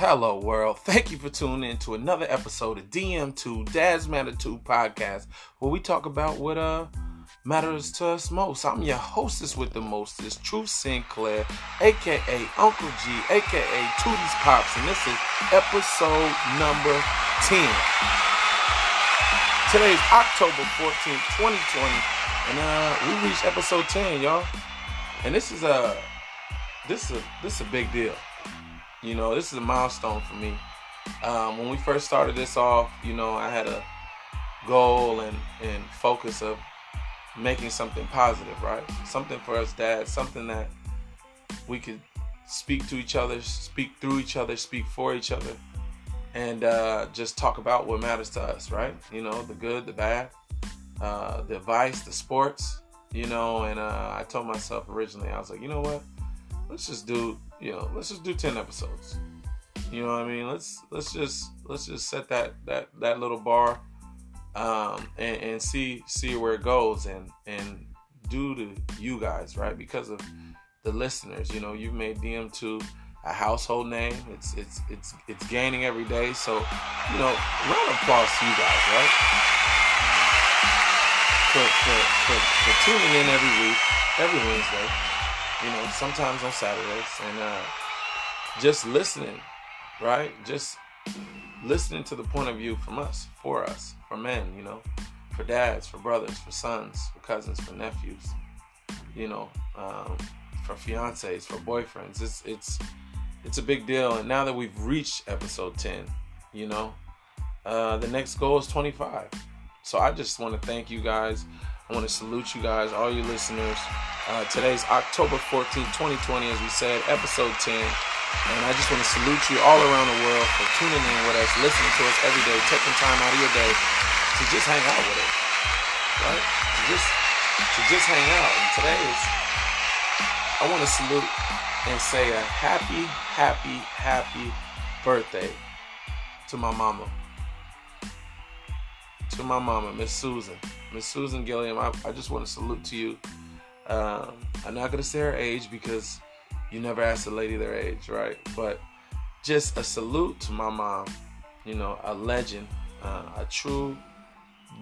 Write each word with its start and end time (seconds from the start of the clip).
Hello, 0.00 0.38
world. 0.38 0.78
Thank 0.78 1.10
you 1.10 1.18
for 1.18 1.28
tuning 1.28 1.72
in 1.72 1.76
to 1.78 1.94
another 1.94 2.24
episode 2.28 2.78
of 2.78 2.88
DM2 2.88 3.72
Dad's 3.72 4.08
Matter 4.08 4.30
2 4.30 4.58
podcast, 4.58 5.26
where 5.58 5.72
we 5.72 5.80
talk 5.80 6.06
about 6.06 6.38
what 6.38 6.56
uh 6.56 6.86
matters 7.44 7.90
to 7.94 8.06
us 8.06 8.30
most. 8.30 8.64
I'm 8.64 8.80
your 8.82 8.96
hostess 8.96 9.56
with 9.56 9.72
the 9.72 9.80
mostest, 9.80 10.44
Truth 10.44 10.68
Sinclair, 10.68 11.44
aka 11.80 12.48
Uncle 12.56 12.86
G, 13.02 13.10
aka 13.28 13.90
Tootie's 13.98 14.34
Pops, 14.38 14.70
and 14.76 14.86
this 14.86 15.04
is 15.04 15.18
episode 15.50 16.30
number 16.62 16.94
10. 17.50 17.58
Today's 19.72 19.98
October 20.14 20.62
14th, 20.78 21.26
2020, 21.42 21.90
and 22.50 22.58
uh 22.60 22.94
we 23.02 23.28
reached 23.28 23.44
episode 23.44 23.88
10, 23.88 24.22
y'all. 24.22 24.46
And 25.24 25.34
this 25.34 25.50
is 25.50 25.64
a 25.64 25.96
this 26.86 27.10
is 27.10 27.16
a 27.16 27.22
this 27.42 27.60
is 27.60 27.66
a 27.66 27.70
big 27.72 27.90
deal. 27.90 28.14
You 29.08 29.14
know, 29.14 29.34
this 29.34 29.52
is 29.52 29.58
a 29.58 29.62
milestone 29.62 30.20
for 30.20 30.34
me. 30.34 30.54
Um, 31.24 31.56
when 31.56 31.70
we 31.70 31.78
first 31.78 32.06
started 32.06 32.36
this 32.36 32.58
off, 32.58 32.92
you 33.02 33.14
know, 33.14 33.32
I 33.32 33.48
had 33.48 33.66
a 33.66 33.82
goal 34.66 35.20
and, 35.20 35.34
and 35.62 35.82
focus 35.86 36.42
of 36.42 36.58
making 37.34 37.70
something 37.70 38.06
positive, 38.08 38.62
right? 38.62 38.82
Something 39.06 39.40
for 39.46 39.56
us 39.56 39.72
dads, 39.72 40.12
something 40.12 40.46
that 40.48 40.68
we 41.66 41.78
could 41.78 42.02
speak 42.46 42.86
to 42.88 42.96
each 42.96 43.16
other, 43.16 43.40
speak 43.40 43.92
through 43.98 44.18
each 44.18 44.36
other, 44.36 44.56
speak 44.56 44.84
for 44.84 45.14
each 45.14 45.32
other, 45.32 45.56
and 46.34 46.64
uh, 46.64 47.06
just 47.14 47.38
talk 47.38 47.56
about 47.56 47.86
what 47.86 48.00
matters 48.00 48.28
to 48.30 48.42
us, 48.42 48.70
right? 48.70 48.94
You 49.10 49.22
know, 49.22 49.40
the 49.40 49.54
good, 49.54 49.86
the 49.86 49.92
bad, 49.94 50.28
uh, 51.00 51.40
the 51.44 51.56
advice, 51.56 52.02
the 52.02 52.12
sports, 52.12 52.82
you 53.14 53.26
know. 53.26 53.62
And 53.62 53.80
uh, 53.80 54.12
I 54.14 54.24
told 54.28 54.46
myself 54.46 54.86
originally, 54.90 55.30
I 55.30 55.38
was 55.38 55.48
like, 55.48 55.62
you 55.62 55.68
know 55.68 55.80
what? 55.80 56.02
Let's 56.68 56.86
just 56.86 57.06
do 57.06 57.38
you 57.60 57.72
know, 57.72 57.90
let's 57.94 58.08
just 58.08 58.22
do 58.22 58.34
10 58.34 58.56
episodes. 58.56 59.18
You 59.90 60.02
know 60.02 60.12
what 60.12 60.24
I 60.24 60.28
mean? 60.28 60.46
Let's 60.46 60.84
let's 60.90 61.12
just 61.12 61.50
let's 61.64 61.86
just 61.86 62.08
set 62.08 62.28
that 62.28 62.54
that 62.66 62.88
that 63.00 63.20
little 63.20 63.38
bar 63.38 63.80
um 64.54 65.08
and, 65.16 65.36
and 65.38 65.62
see 65.62 66.02
see 66.06 66.36
where 66.36 66.52
it 66.52 66.62
goes 66.62 67.06
and 67.06 67.30
and 67.46 67.86
due 68.28 68.54
to 68.54 68.74
you 69.00 69.18
guys, 69.18 69.56
right? 69.56 69.76
Because 69.76 70.10
of 70.10 70.20
the 70.82 70.92
listeners, 70.92 71.52
you 71.54 71.60
know, 71.60 71.72
you've 71.72 71.94
made 71.94 72.18
DM2 72.18 72.84
a 73.24 73.32
household 73.32 73.88
name. 73.88 74.14
It's 74.34 74.54
it's 74.54 74.80
it's 74.90 75.14
it's 75.26 75.46
gaining 75.48 75.86
every 75.86 76.04
day. 76.04 76.34
So, 76.34 76.54
you 76.54 77.18
know, 77.18 77.32
round 77.64 77.88
of 77.88 77.96
applause 78.02 78.28
to 78.38 78.44
you 78.44 78.56
guys, 78.60 78.82
right? 78.92 79.12
For, 81.48 81.64
for, 81.64 81.98
for, 82.28 82.38
for 82.64 82.84
tuning 82.84 83.14
in 83.20 83.26
every 83.26 83.66
week, 83.66 83.78
every 84.18 84.38
Wednesday 84.38 85.17
you 85.64 85.70
know, 85.70 85.86
sometimes 85.92 86.42
on 86.44 86.52
Saturdays, 86.52 87.20
and 87.28 87.38
uh, 87.40 87.60
just 88.60 88.86
listening, 88.86 89.40
right? 90.00 90.30
Just 90.44 90.76
listening 91.64 92.04
to 92.04 92.14
the 92.14 92.22
point 92.22 92.48
of 92.48 92.56
view 92.56 92.76
from 92.76 92.98
us, 92.98 93.26
for 93.42 93.64
us, 93.64 93.94
for 94.08 94.16
men, 94.16 94.52
you 94.56 94.62
know, 94.62 94.80
for 95.36 95.44
dads, 95.44 95.86
for 95.86 95.98
brothers, 95.98 96.38
for 96.38 96.52
sons, 96.52 97.08
for 97.12 97.20
cousins, 97.20 97.60
for 97.60 97.74
nephews, 97.74 98.28
you 99.16 99.28
know, 99.28 99.48
um, 99.76 100.16
for 100.64 100.74
fiancés, 100.74 101.42
for 101.42 101.56
boyfriends. 101.56 102.22
It's 102.22 102.42
it's 102.46 102.78
it's 103.44 103.58
a 103.58 103.62
big 103.62 103.86
deal, 103.86 104.16
and 104.18 104.28
now 104.28 104.44
that 104.44 104.54
we've 104.54 104.78
reached 104.80 105.28
episode 105.28 105.76
ten, 105.76 106.04
you 106.52 106.66
know, 106.66 106.94
uh, 107.66 107.96
the 107.96 108.08
next 108.08 108.36
goal 108.36 108.58
is 108.58 108.66
twenty 108.66 108.92
five. 108.92 109.28
So 109.82 109.98
I 109.98 110.12
just 110.12 110.38
want 110.38 110.60
to 110.60 110.66
thank 110.66 110.90
you 110.90 111.00
guys. 111.00 111.44
I 111.88 111.94
want 111.94 112.06
to 112.06 112.12
salute 112.12 112.54
you 112.54 112.62
guys, 112.62 112.92
all 112.92 113.10
you 113.10 113.22
listeners. 113.22 113.78
Uh, 114.28 114.44
today's 114.52 114.84
October 114.92 115.40
14th, 115.48 115.88
2020, 115.96 116.52
as 116.52 116.60
we 116.60 116.68
said, 116.68 117.00
episode 117.08 117.48
10. 117.64 117.72
And 117.72 118.60
I 118.60 118.76
just 118.76 118.84
want 118.92 119.00
to 119.00 119.08
salute 119.08 119.40
you 119.48 119.56
all 119.64 119.80
around 119.80 120.04
the 120.04 120.20
world 120.20 120.44
for 120.52 120.68
tuning 120.76 121.00
in 121.00 121.20
with 121.24 121.40
us, 121.40 121.48
listening 121.64 121.92
to 121.96 122.04
us 122.04 122.18
every 122.28 122.44
day, 122.44 122.60
taking 122.68 122.92
time 123.00 123.16
out 123.24 123.32
of 123.32 123.40
your 123.40 123.48
day 123.56 123.72
to 123.72 124.42
just 124.52 124.68
hang 124.68 124.84
out 124.84 125.00
with 125.00 125.16
us. 125.16 125.32
Right? 126.20 126.44
To 126.44 126.80
just 126.92 127.08
to 127.72 127.80
just 127.88 128.04
hang 128.04 128.28
out. 128.36 128.52
And 128.52 128.68
today 128.76 129.00
is 129.00 129.20
I 130.60 130.64
want 130.68 130.84
to 130.84 130.90
salute 130.92 131.28
and 131.88 131.96
say 131.96 132.28
a 132.28 132.40
happy, 132.52 133.08
happy, 133.32 133.80
happy 133.80 134.52
birthday 135.08 135.48
to 136.52 136.58
my 136.58 136.76
mama. 136.76 137.08
To 139.40 139.42
my 139.42 139.58
mama, 139.58 139.94
Miss 139.94 140.12
Susan. 140.12 140.60
Miss 140.92 141.06
Susan 141.06 141.46
Gilliam, 141.46 141.78
I, 141.78 141.94
I 142.04 142.12
just 142.12 142.28
want 142.28 142.44
to 142.44 142.52
salute 142.52 142.84
to 142.84 142.96
you 142.96 143.16
um, 143.88 144.34
I'm 144.66 144.74
not 144.74 144.90
gonna 144.90 145.02
say 145.02 145.20
her 145.20 145.34
age 145.34 145.70
because 145.70 146.20
you 146.70 146.80
never 146.80 147.02
ask 147.02 147.26
a 147.26 147.30
lady 147.30 147.56
their 147.56 147.74
age, 147.74 148.08
right? 148.08 148.36
But 148.54 148.80
just 149.42 149.76
a 149.78 149.84
salute 149.84 150.38
to 150.40 150.52
my 150.52 150.70
mom. 150.70 151.06
You 151.64 151.74
know, 151.74 151.98
a 152.04 152.14
legend, 152.14 152.66
uh, 153.02 153.24
a 153.36 153.44
true 153.50 153.96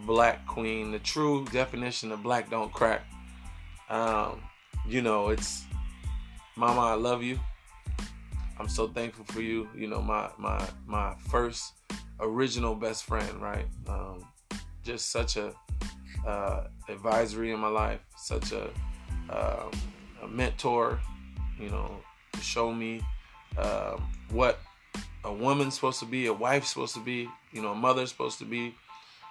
black 0.05 0.47
queen, 0.47 0.91
the 0.93 0.99
true 0.99 1.45
definition 1.47 2.13
of 2.13 2.23
black 2.23 2.51
don't 2.51 2.73
crack. 2.73 3.03
Um, 3.89 4.43
you 4.89 5.03
know, 5.03 5.31
it's 5.31 5.65
Mama, 6.57 6.81
I 6.81 6.95
love 6.95 7.23
you. 7.23 7.39
I'm 8.59 8.69
so 8.69 8.89
thankful 8.89 9.27
for 9.27 9.43
you. 9.43 9.69
You 9.77 9.89
know, 9.89 10.01
my 10.01 10.31
my 10.39 10.67
my 10.87 11.15
first 11.29 11.75
original 12.19 12.75
best 12.75 13.05
friend, 13.05 13.41
right? 13.41 13.67
Um, 13.87 14.25
just 14.83 15.13
such 15.13 15.37
a 15.37 15.53
uh, 16.27 16.65
advisory 16.89 17.53
in 17.53 17.61
my 17.61 17.69
life, 17.69 18.01
such 18.17 18.53
a 18.53 18.71
um, 19.31 19.71
a 20.23 20.29
mentor, 20.29 21.01
you 21.59 21.71
know, 21.71 21.99
to 22.33 22.41
show 22.41 22.73
me 22.73 23.01
um, 23.59 24.03
what 24.31 24.59
a 25.25 25.33
woman's 25.33 25.75
supposed 25.75 26.01
to 26.01 26.07
be, 26.07 26.27
a 26.27 26.33
wife's 26.33 26.69
supposed 26.69 26.95
to 26.95 27.01
be, 27.01 27.29
you 27.53 27.63
know, 27.63 27.73
a 27.73 27.75
mother's 27.75 28.11
supposed 28.11 28.39
to 28.39 28.45
be. 28.45 28.75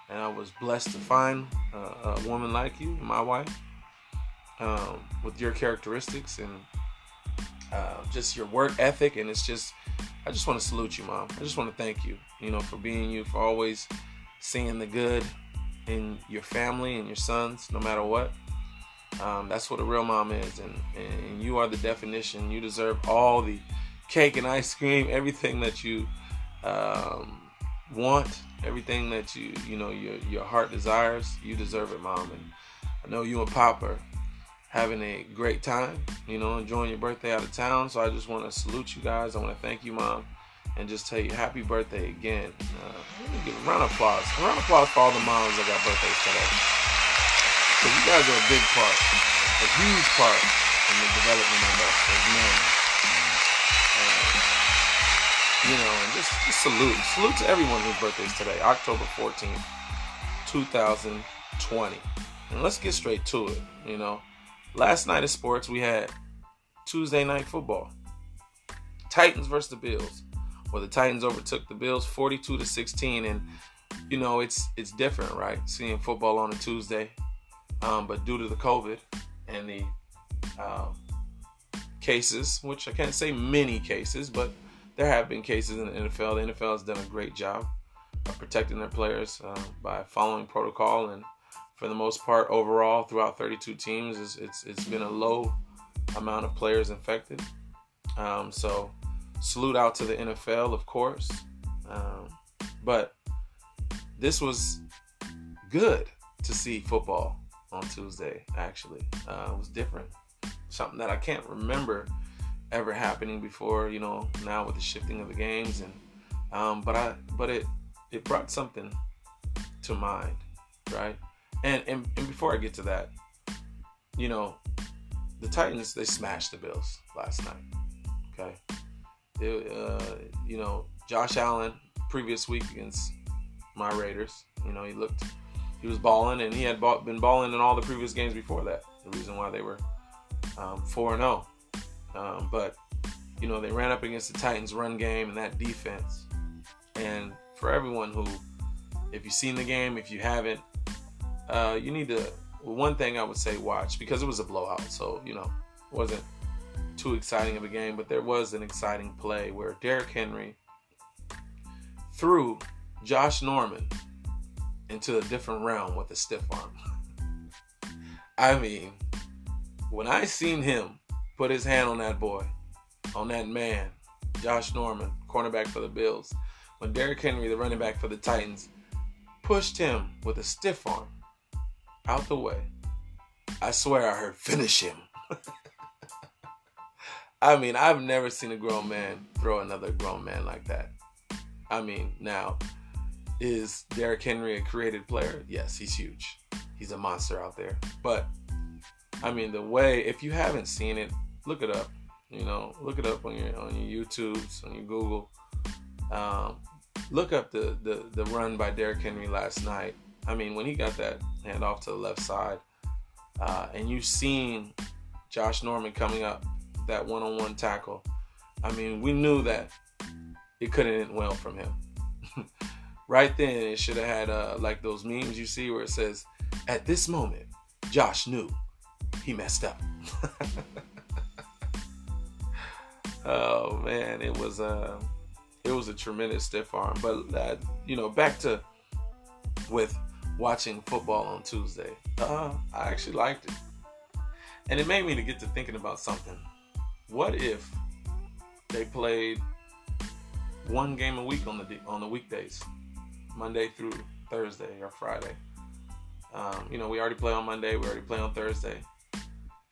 And 0.08 0.18
I 0.18 0.28
was 0.28 0.52
blessed 0.60 0.92
to 0.92 0.98
find 0.98 1.46
uh, 1.74 2.16
a 2.16 2.28
woman 2.28 2.52
like 2.52 2.80
you, 2.80 2.96
my 3.00 3.20
wife, 3.20 3.48
um, 4.60 5.00
with 5.24 5.40
your 5.40 5.50
characteristics 5.50 6.38
and 6.38 6.60
uh, 7.72 8.04
just 8.12 8.36
your 8.36 8.46
work 8.46 8.72
ethic. 8.78 9.16
And 9.16 9.28
it's 9.28 9.44
just, 9.44 9.72
I 10.24 10.30
just 10.30 10.46
want 10.46 10.60
to 10.60 10.66
salute 10.66 10.96
you, 10.96 11.04
mom. 11.04 11.28
I 11.36 11.40
just 11.40 11.56
want 11.56 11.70
to 11.70 11.76
thank 11.76 12.04
you, 12.04 12.18
you 12.40 12.50
know, 12.50 12.60
for 12.60 12.76
being 12.76 13.10
you, 13.10 13.24
for 13.24 13.38
always 13.38 13.88
seeing 14.40 14.78
the 14.78 14.86
good 14.86 15.24
in 15.88 16.18
your 16.28 16.42
family 16.42 16.98
and 16.98 17.06
your 17.06 17.16
sons, 17.16 17.68
no 17.72 17.80
matter 17.80 18.02
what. 18.02 18.32
Um, 19.22 19.48
that's 19.48 19.70
what 19.70 19.80
a 19.80 19.84
real 19.84 20.04
mom 20.04 20.32
is, 20.32 20.58
and, 20.58 20.74
and 20.96 21.42
you 21.42 21.58
are 21.58 21.66
the 21.66 21.78
definition. 21.78 22.50
You 22.50 22.60
deserve 22.60 22.98
all 23.08 23.40
the 23.42 23.58
cake 24.08 24.36
and 24.36 24.46
ice 24.46 24.74
cream, 24.74 25.08
everything 25.10 25.60
that 25.60 25.82
you 25.82 26.06
um, 26.64 27.40
want, 27.94 28.40
everything 28.64 29.10
that 29.10 29.34
you 29.34 29.54
you 29.66 29.76
know 29.76 29.90
your 29.90 30.16
your 30.30 30.44
heart 30.44 30.70
desires. 30.70 31.36
You 31.42 31.56
deserve 31.56 31.92
it, 31.92 32.00
mom. 32.00 32.30
And 32.30 32.52
I 33.04 33.08
know 33.08 33.22
you 33.22 33.40
and 33.40 33.50
Pop 33.50 33.82
are 33.82 33.98
having 34.68 35.02
a 35.02 35.24
great 35.34 35.62
time. 35.62 36.04
You 36.28 36.38
know, 36.38 36.58
enjoying 36.58 36.90
your 36.90 36.98
birthday 36.98 37.32
out 37.32 37.42
of 37.42 37.52
town. 37.52 37.88
So 37.88 38.00
I 38.00 38.10
just 38.10 38.28
want 38.28 38.44
to 38.50 38.58
salute 38.58 38.96
you 38.96 39.02
guys. 39.02 39.34
I 39.34 39.40
want 39.40 39.54
to 39.56 39.62
thank 39.62 39.84
you, 39.84 39.92
mom, 39.92 40.26
and 40.76 40.88
just 40.88 41.06
tell 41.06 41.20
you 41.20 41.30
happy 41.30 41.62
birthday 41.62 42.10
again. 42.10 42.52
Uh, 42.60 42.92
let 43.22 43.32
me 43.32 43.38
give 43.46 43.66
a 43.66 43.70
round 43.70 43.82
of 43.82 43.90
applause. 43.92 44.24
A 44.38 44.42
round 44.42 44.58
of 44.58 44.64
applause 44.64 44.88
for 44.88 45.00
all 45.00 45.10
the 45.10 45.20
moms 45.20 45.56
that 45.56 45.66
got 45.66 45.82
birthdays 45.84 46.22
today. 46.24 46.75
You 47.86 48.02
guys 48.02 48.26
are 48.26 48.34
a 48.34 48.48
big 48.50 48.62
part, 48.74 48.98
a 49.62 49.68
huge 49.78 50.08
part 50.18 50.42
in 50.90 50.96
the 50.98 51.10
development 51.22 51.62
of 51.70 51.76
us 51.86 51.98
as 52.10 52.24
men. 52.34 52.56
You 55.70 55.76
know, 55.78 55.94
and 56.02 56.12
just, 56.12 56.32
just 56.46 56.62
salute. 56.62 56.96
Salute 57.14 57.36
to 57.38 57.48
everyone 57.48 57.80
whose 57.82 57.98
birthday 58.00 58.24
is 58.24 58.36
today, 58.36 58.60
October 58.60 59.04
14th, 59.14 59.62
2020. 60.48 61.96
And 62.50 62.62
let's 62.62 62.78
get 62.78 62.92
straight 62.92 63.24
to 63.26 63.48
it. 63.48 63.62
You 63.86 63.98
know, 63.98 64.20
last 64.74 65.06
night 65.06 65.22
of 65.22 65.30
sports, 65.30 65.68
we 65.68 65.78
had 65.78 66.10
Tuesday 66.86 67.22
night 67.22 67.44
football. 67.44 67.92
Titans 69.10 69.46
versus 69.46 69.70
the 69.70 69.76
Bills. 69.76 70.24
Well, 70.72 70.82
the 70.82 70.88
Titans 70.88 71.22
overtook 71.22 71.68
the 71.68 71.74
Bills 71.74 72.04
42 72.04 72.58
to 72.58 72.66
16, 72.66 73.26
and 73.26 73.40
you 74.10 74.18
know 74.18 74.40
it's 74.40 74.68
it's 74.76 74.90
different, 74.90 75.32
right? 75.34 75.58
Seeing 75.66 75.98
football 75.98 76.38
on 76.38 76.52
a 76.52 76.56
Tuesday 76.56 77.10
um, 77.82 78.06
but 78.06 78.24
due 78.24 78.38
to 78.38 78.48
the 78.48 78.56
COVID 78.56 78.98
and 79.48 79.68
the 79.68 79.82
um, 80.62 80.94
cases, 82.00 82.60
which 82.62 82.88
I 82.88 82.92
can't 82.92 83.14
say 83.14 83.32
many 83.32 83.78
cases, 83.80 84.30
but 84.30 84.50
there 84.96 85.06
have 85.06 85.28
been 85.28 85.42
cases 85.42 85.78
in 85.78 85.86
the 85.86 85.92
NFL. 85.92 86.46
The 86.46 86.52
NFL 86.52 86.72
has 86.72 86.82
done 86.82 86.98
a 86.98 87.08
great 87.08 87.34
job 87.34 87.66
of 88.26 88.38
protecting 88.38 88.78
their 88.78 88.88
players 88.88 89.40
uh, 89.44 89.60
by 89.82 90.02
following 90.04 90.46
protocol, 90.46 91.10
and 91.10 91.22
for 91.76 91.88
the 91.88 91.94
most 91.94 92.24
part, 92.24 92.48
overall, 92.48 93.02
throughout 93.02 93.36
32 93.36 93.74
teams, 93.74 94.18
it's 94.18 94.36
it's, 94.36 94.64
it's 94.64 94.84
been 94.84 95.02
a 95.02 95.10
low 95.10 95.52
amount 96.16 96.46
of 96.46 96.54
players 96.54 96.90
infected. 96.90 97.42
Um, 98.16 98.50
so, 98.50 98.90
salute 99.40 99.76
out 99.76 99.94
to 99.96 100.04
the 100.04 100.14
NFL, 100.14 100.72
of 100.72 100.86
course, 100.86 101.30
um, 101.90 102.28
but 102.82 103.14
this 104.18 104.40
was 104.40 104.80
good 105.70 106.06
to 106.44 106.54
see 106.54 106.80
football 106.80 107.38
on 107.72 107.82
Tuesday. 107.82 108.44
Actually, 108.56 109.00
uh, 109.28 109.50
it 109.52 109.58
was 109.58 109.68
different. 109.68 110.08
Something 110.68 110.98
that 110.98 111.10
I 111.10 111.16
can't 111.16 111.44
remember 111.46 112.06
ever 112.72 112.92
happening 112.92 113.40
before. 113.40 113.88
You 113.88 114.00
know, 114.00 114.28
now 114.44 114.66
with 114.66 114.74
the 114.74 114.80
shifting 114.80 115.20
of 115.20 115.28
the 115.28 115.34
games, 115.34 115.80
and 115.80 115.92
um, 116.52 116.80
but 116.82 116.96
I 116.96 117.14
but 117.36 117.50
it 117.50 117.66
it 118.12 118.24
brought 118.24 118.50
something 118.50 118.92
to 119.82 119.94
mind, 119.94 120.36
right? 120.92 121.16
And, 121.64 121.82
and 121.86 122.08
and 122.16 122.26
before 122.26 122.54
I 122.54 122.58
get 122.58 122.74
to 122.74 122.82
that, 122.82 123.10
you 124.16 124.28
know, 124.28 124.56
the 125.40 125.48
Titans 125.48 125.94
they 125.94 126.04
smashed 126.04 126.50
the 126.50 126.58
Bills 126.58 126.98
last 127.16 127.44
night. 127.44 127.64
Okay, 128.38 128.54
it, 129.40 129.72
uh, 129.72 130.16
you 130.46 130.58
know 130.58 130.86
Josh 131.08 131.36
Allen 131.36 131.72
previous 132.10 132.48
week 132.48 132.64
against 132.70 133.12
my 133.76 133.92
Raiders. 133.94 134.44
You 134.64 134.72
know 134.72 134.84
he 134.84 134.92
looked 134.92 135.24
he 135.86 135.90
was 135.90 135.98
balling 136.00 136.40
and 136.40 136.52
he 136.52 136.64
had 136.64 136.80
ball, 136.80 136.98
been 136.98 137.20
balling 137.20 137.52
in 137.52 137.60
all 137.60 137.76
the 137.76 137.82
previous 137.82 138.12
games 138.12 138.34
before 138.34 138.64
that. 138.64 138.82
The 139.04 139.16
reason 139.16 139.36
why 139.36 139.50
they 139.50 139.62
were 139.62 139.78
um, 140.58 140.84
four 140.84 141.12
and 141.12 141.22
zero, 141.22 141.46
oh. 142.16 142.20
um, 142.20 142.48
but 142.50 142.74
you 143.40 143.46
know 143.46 143.60
they 143.60 143.70
ran 143.70 143.92
up 143.92 144.02
against 144.02 144.32
the 144.32 144.36
Titans 144.36 144.74
run 144.74 144.96
game 144.96 145.28
and 145.28 145.38
that 145.38 145.58
defense. 145.58 146.26
And 146.96 147.32
for 147.54 147.70
everyone 147.70 148.12
who, 148.12 148.26
if 149.12 149.24
you've 149.24 149.32
seen 149.32 149.54
the 149.54 149.62
game, 149.62 149.96
if 149.96 150.10
you 150.10 150.18
haven't, 150.18 150.60
uh, 151.48 151.78
you 151.80 151.92
need 151.92 152.08
to. 152.08 152.20
One 152.62 152.96
thing 152.96 153.16
I 153.16 153.22
would 153.22 153.36
say, 153.36 153.56
watch 153.56 154.00
because 154.00 154.24
it 154.24 154.26
was 154.26 154.40
a 154.40 154.44
blowout, 154.44 154.90
so 154.90 155.22
you 155.24 155.34
know, 155.34 155.48
wasn't 155.92 156.22
too 156.96 157.14
exciting 157.14 157.56
of 157.56 157.62
a 157.62 157.68
game, 157.68 157.94
but 157.94 158.08
there 158.08 158.22
was 158.22 158.54
an 158.54 158.62
exciting 158.64 159.12
play 159.20 159.52
where 159.52 159.76
Derrick 159.80 160.10
Henry 160.10 160.56
threw 162.12 162.58
Josh 163.04 163.40
Norman 163.40 163.88
into 164.88 165.18
a 165.18 165.22
different 165.22 165.64
realm 165.64 165.96
with 165.96 166.10
a 166.10 166.16
stiff 166.16 166.44
arm. 166.50 166.72
I 168.38 168.58
mean, 168.58 168.92
when 169.90 170.06
I 170.06 170.24
seen 170.24 170.62
him 170.62 170.98
put 171.36 171.50
his 171.50 171.64
hand 171.64 171.88
on 171.88 171.98
that 171.98 172.20
boy, 172.20 172.46
on 173.14 173.28
that 173.28 173.48
man, 173.48 173.88
Josh 174.42 174.74
Norman, 174.74 175.12
cornerback 175.28 175.66
for 175.68 175.80
the 175.80 175.88
Bills, 175.88 176.32
when 176.78 176.92
Derrick 176.92 177.20
Henry, 177.20 177.48
the 177.48 177.56
running 177.56 177.78
back 177.78 177.98
for 177.98 178.08
the 178.08 178.16
Titans, 178.16 178.68
pushed 179.42 179.78
him 179.78 180.10
with 180.24 180.38
a 180.38 180.42
stiff 180.42 180.86
arm 180.86 181.08
out 182.08 182.28
the 182.28 182.36
way. 182.36 182.70
I 183.62 183.70
swear 183.70 184.10
I 184.10 184.16
heard 184.16 184.36
finish 184.36 184.80
him. 184.80 184.96
I 187.42 187.56
mean, 187.56 187.76
I've 187.76 188.02
never 188.02 188.28
seen 188.30 188.52
a 188.52 188.56
grown 188.56 188.88
man 188.88 189.26
throw 189.40 189.60
another 189.60 189.92
grown 189.92 190.24
man 190.24 190.44
like 190.44 190.66
that. 190.66 190.90
I 191.70 191.80
mean, 191.80 192.14
now, 192.20 192.58
is 193.40 193.84
Derrick 193.90 194.22
Henry 194.22 194.56
a 194.56 194.60
created 194.62 195.06
player? 195.06 195.44
Yes, 195.48 195.76
he's 195.76 195.94
huge. 195.94 196.38
He's 196.76 196.92
a 196.92 196.98
monster 196.98 197.42
out 197.42 197.56
there. 197.56 197.78
But, 198.02 198.26
I 199.22 199.32
mean, 199.32 199.52
the 199.52 199.62
way, 199.62 200.04
if 200.04 200.22
you 200.22 200.30
haven't 200.30 200.66
seen 200.66 200.98
it, 200.98 201.10
look 201.46 201.62
it 201.62 201.74
up. 201.74 201.90
You 202.30 202.44
know, 202.44 202.72
look 202.80 202.98
it 202.98 203.06
up 203.06 203.24
on 203.24 203.36
your 203.36 203.56
on 203.56 203.74
your 203.76 204.04
YouTubes, 204.04 204.66
on 204.66 204.74
your 204.74 204.84
Google. 204.84 205.30
Um, 206.10 206.56
look 207.10 207.32
up 207.32 207.52
the, 207.52 207.76
the 207.82 208.04
the 208.12 208.24
run 208.26 208.56
by 208.56 208.70
Derrick 208.70 209.00
Henry 209.00 209.28
last 209.28 209.64
night. 209.64 209.94
I 210.26 210.34
mean, 210.34 210.56
when 210.56 210.66
he 210.66 210.74
got 210.74 210.96
that 210.96 211.20
hand 211.44 211.62
off 211.62 211.80
to 211.82 211.90
the 211.90 211.96
left 211.96 212.20
side, 212.20 212.58
uh, 213.40 213.68
and 213.74 213.88
you 213.88 214.00
seen 214.00 214.74
Josh 215.30 215.62
Norman 215.62 215.92
coming 215.92 216.24
up 216.24 216.44
that 216.88 217.04
one-on-one 217.04 217.54
tackle. 217.54 218.02
I 218.64 218.72
mean, 218.72 219.00
we 219.00 219.12
knew 219.12 219.42
that 219.42 219.70
it 220.60 220.72
couldn't 220.72 220.94
end 220.94 221.14
well 221.14 221.34
from 221.34 221.58
him. 221.58 221.72
right 223.08 223.36
then, 223.36 223.50
it 223.50 223.78
should 223.78 223.96
have 223.96 224.06
had 224.06 224.30
uh, 224.30 224.56
like 224.58 224.82
those 224.82 225.04
memes 225.04 225.38
you 225.38 225.46
see 225.46 225.70
where 225.70 225.82
it 225.82 225.90
says, 225.90 226.24
"At 226.68 226.86
this 226.86 227.08
moment, 227.08 227.46
Josh 227.90 228.26
knew 228.26 228.48
he 229.24 229.32
messed 229.32 229.64
up." 229.64 229.80
oh 233.24 233.78
man, 233.84 234.22
it 234.22 234.36
was 234.38 234.60
a 234.60 234.64
uh, 234.64 235.00
it 235.64 235.72
was 235.72 235.88
a 235.88 235.94
tremendous 235.94 236.44
stiff 236.44 236.74
arm. 236.74 236.96
But 237.02 237.60
you 237.86 237.96
know, 237.96 238.08
back 238.08 238.38
to 238.40 238.60
with 239.70 239.96
watching 240.38 240.80
football 240.82 241.26
on 241.26 241.42
Tuesday. 241.42 241.90
Uh, 242.18 242.52
I 242.72 242.88
actually 242.88 243.14
liked 243.14 243.46
it. 243.46 243.52
And 244.68 244.80
it 244.80 244.86
made 244.86 245.06
me 245.06 245.14
to 245.14 245.22
get 245.22 245.38
to 245.40 245.46
thinking 245.46 245.76
about 245.76 246.00
something. 246.00 246.36
What 247.08 247.36
if 247.36 247.70
they 248.68 248.84
played 248.84 249.40
one 250.66 250.96
game 250.96 251.18
a 251.18 251.24
week 251.24 251.46
on 251.46 251.58
the 251.58 251.78
on 251.86 252.00
the 252.00 252.08
weekdays, 252.08 252.62
Monday 253.36 253.68
through 253.68 253.92
Thursday 254.30 254.80
or 254.80 254.90
Friday? 254.90 255.36
Um, 256.34 256.68
you 256.70 256.78
know, 256.78 256.88
we 256.88 257.00
already 257.00 257.14
play 257.14 257.32
on 257.32 257.44
Monday. 257.46 257.76
We 257.76 257.86
already 257.86 258.02
play 258.02 258.18
on 258.18 258.32
Thursday. 258.34 258.80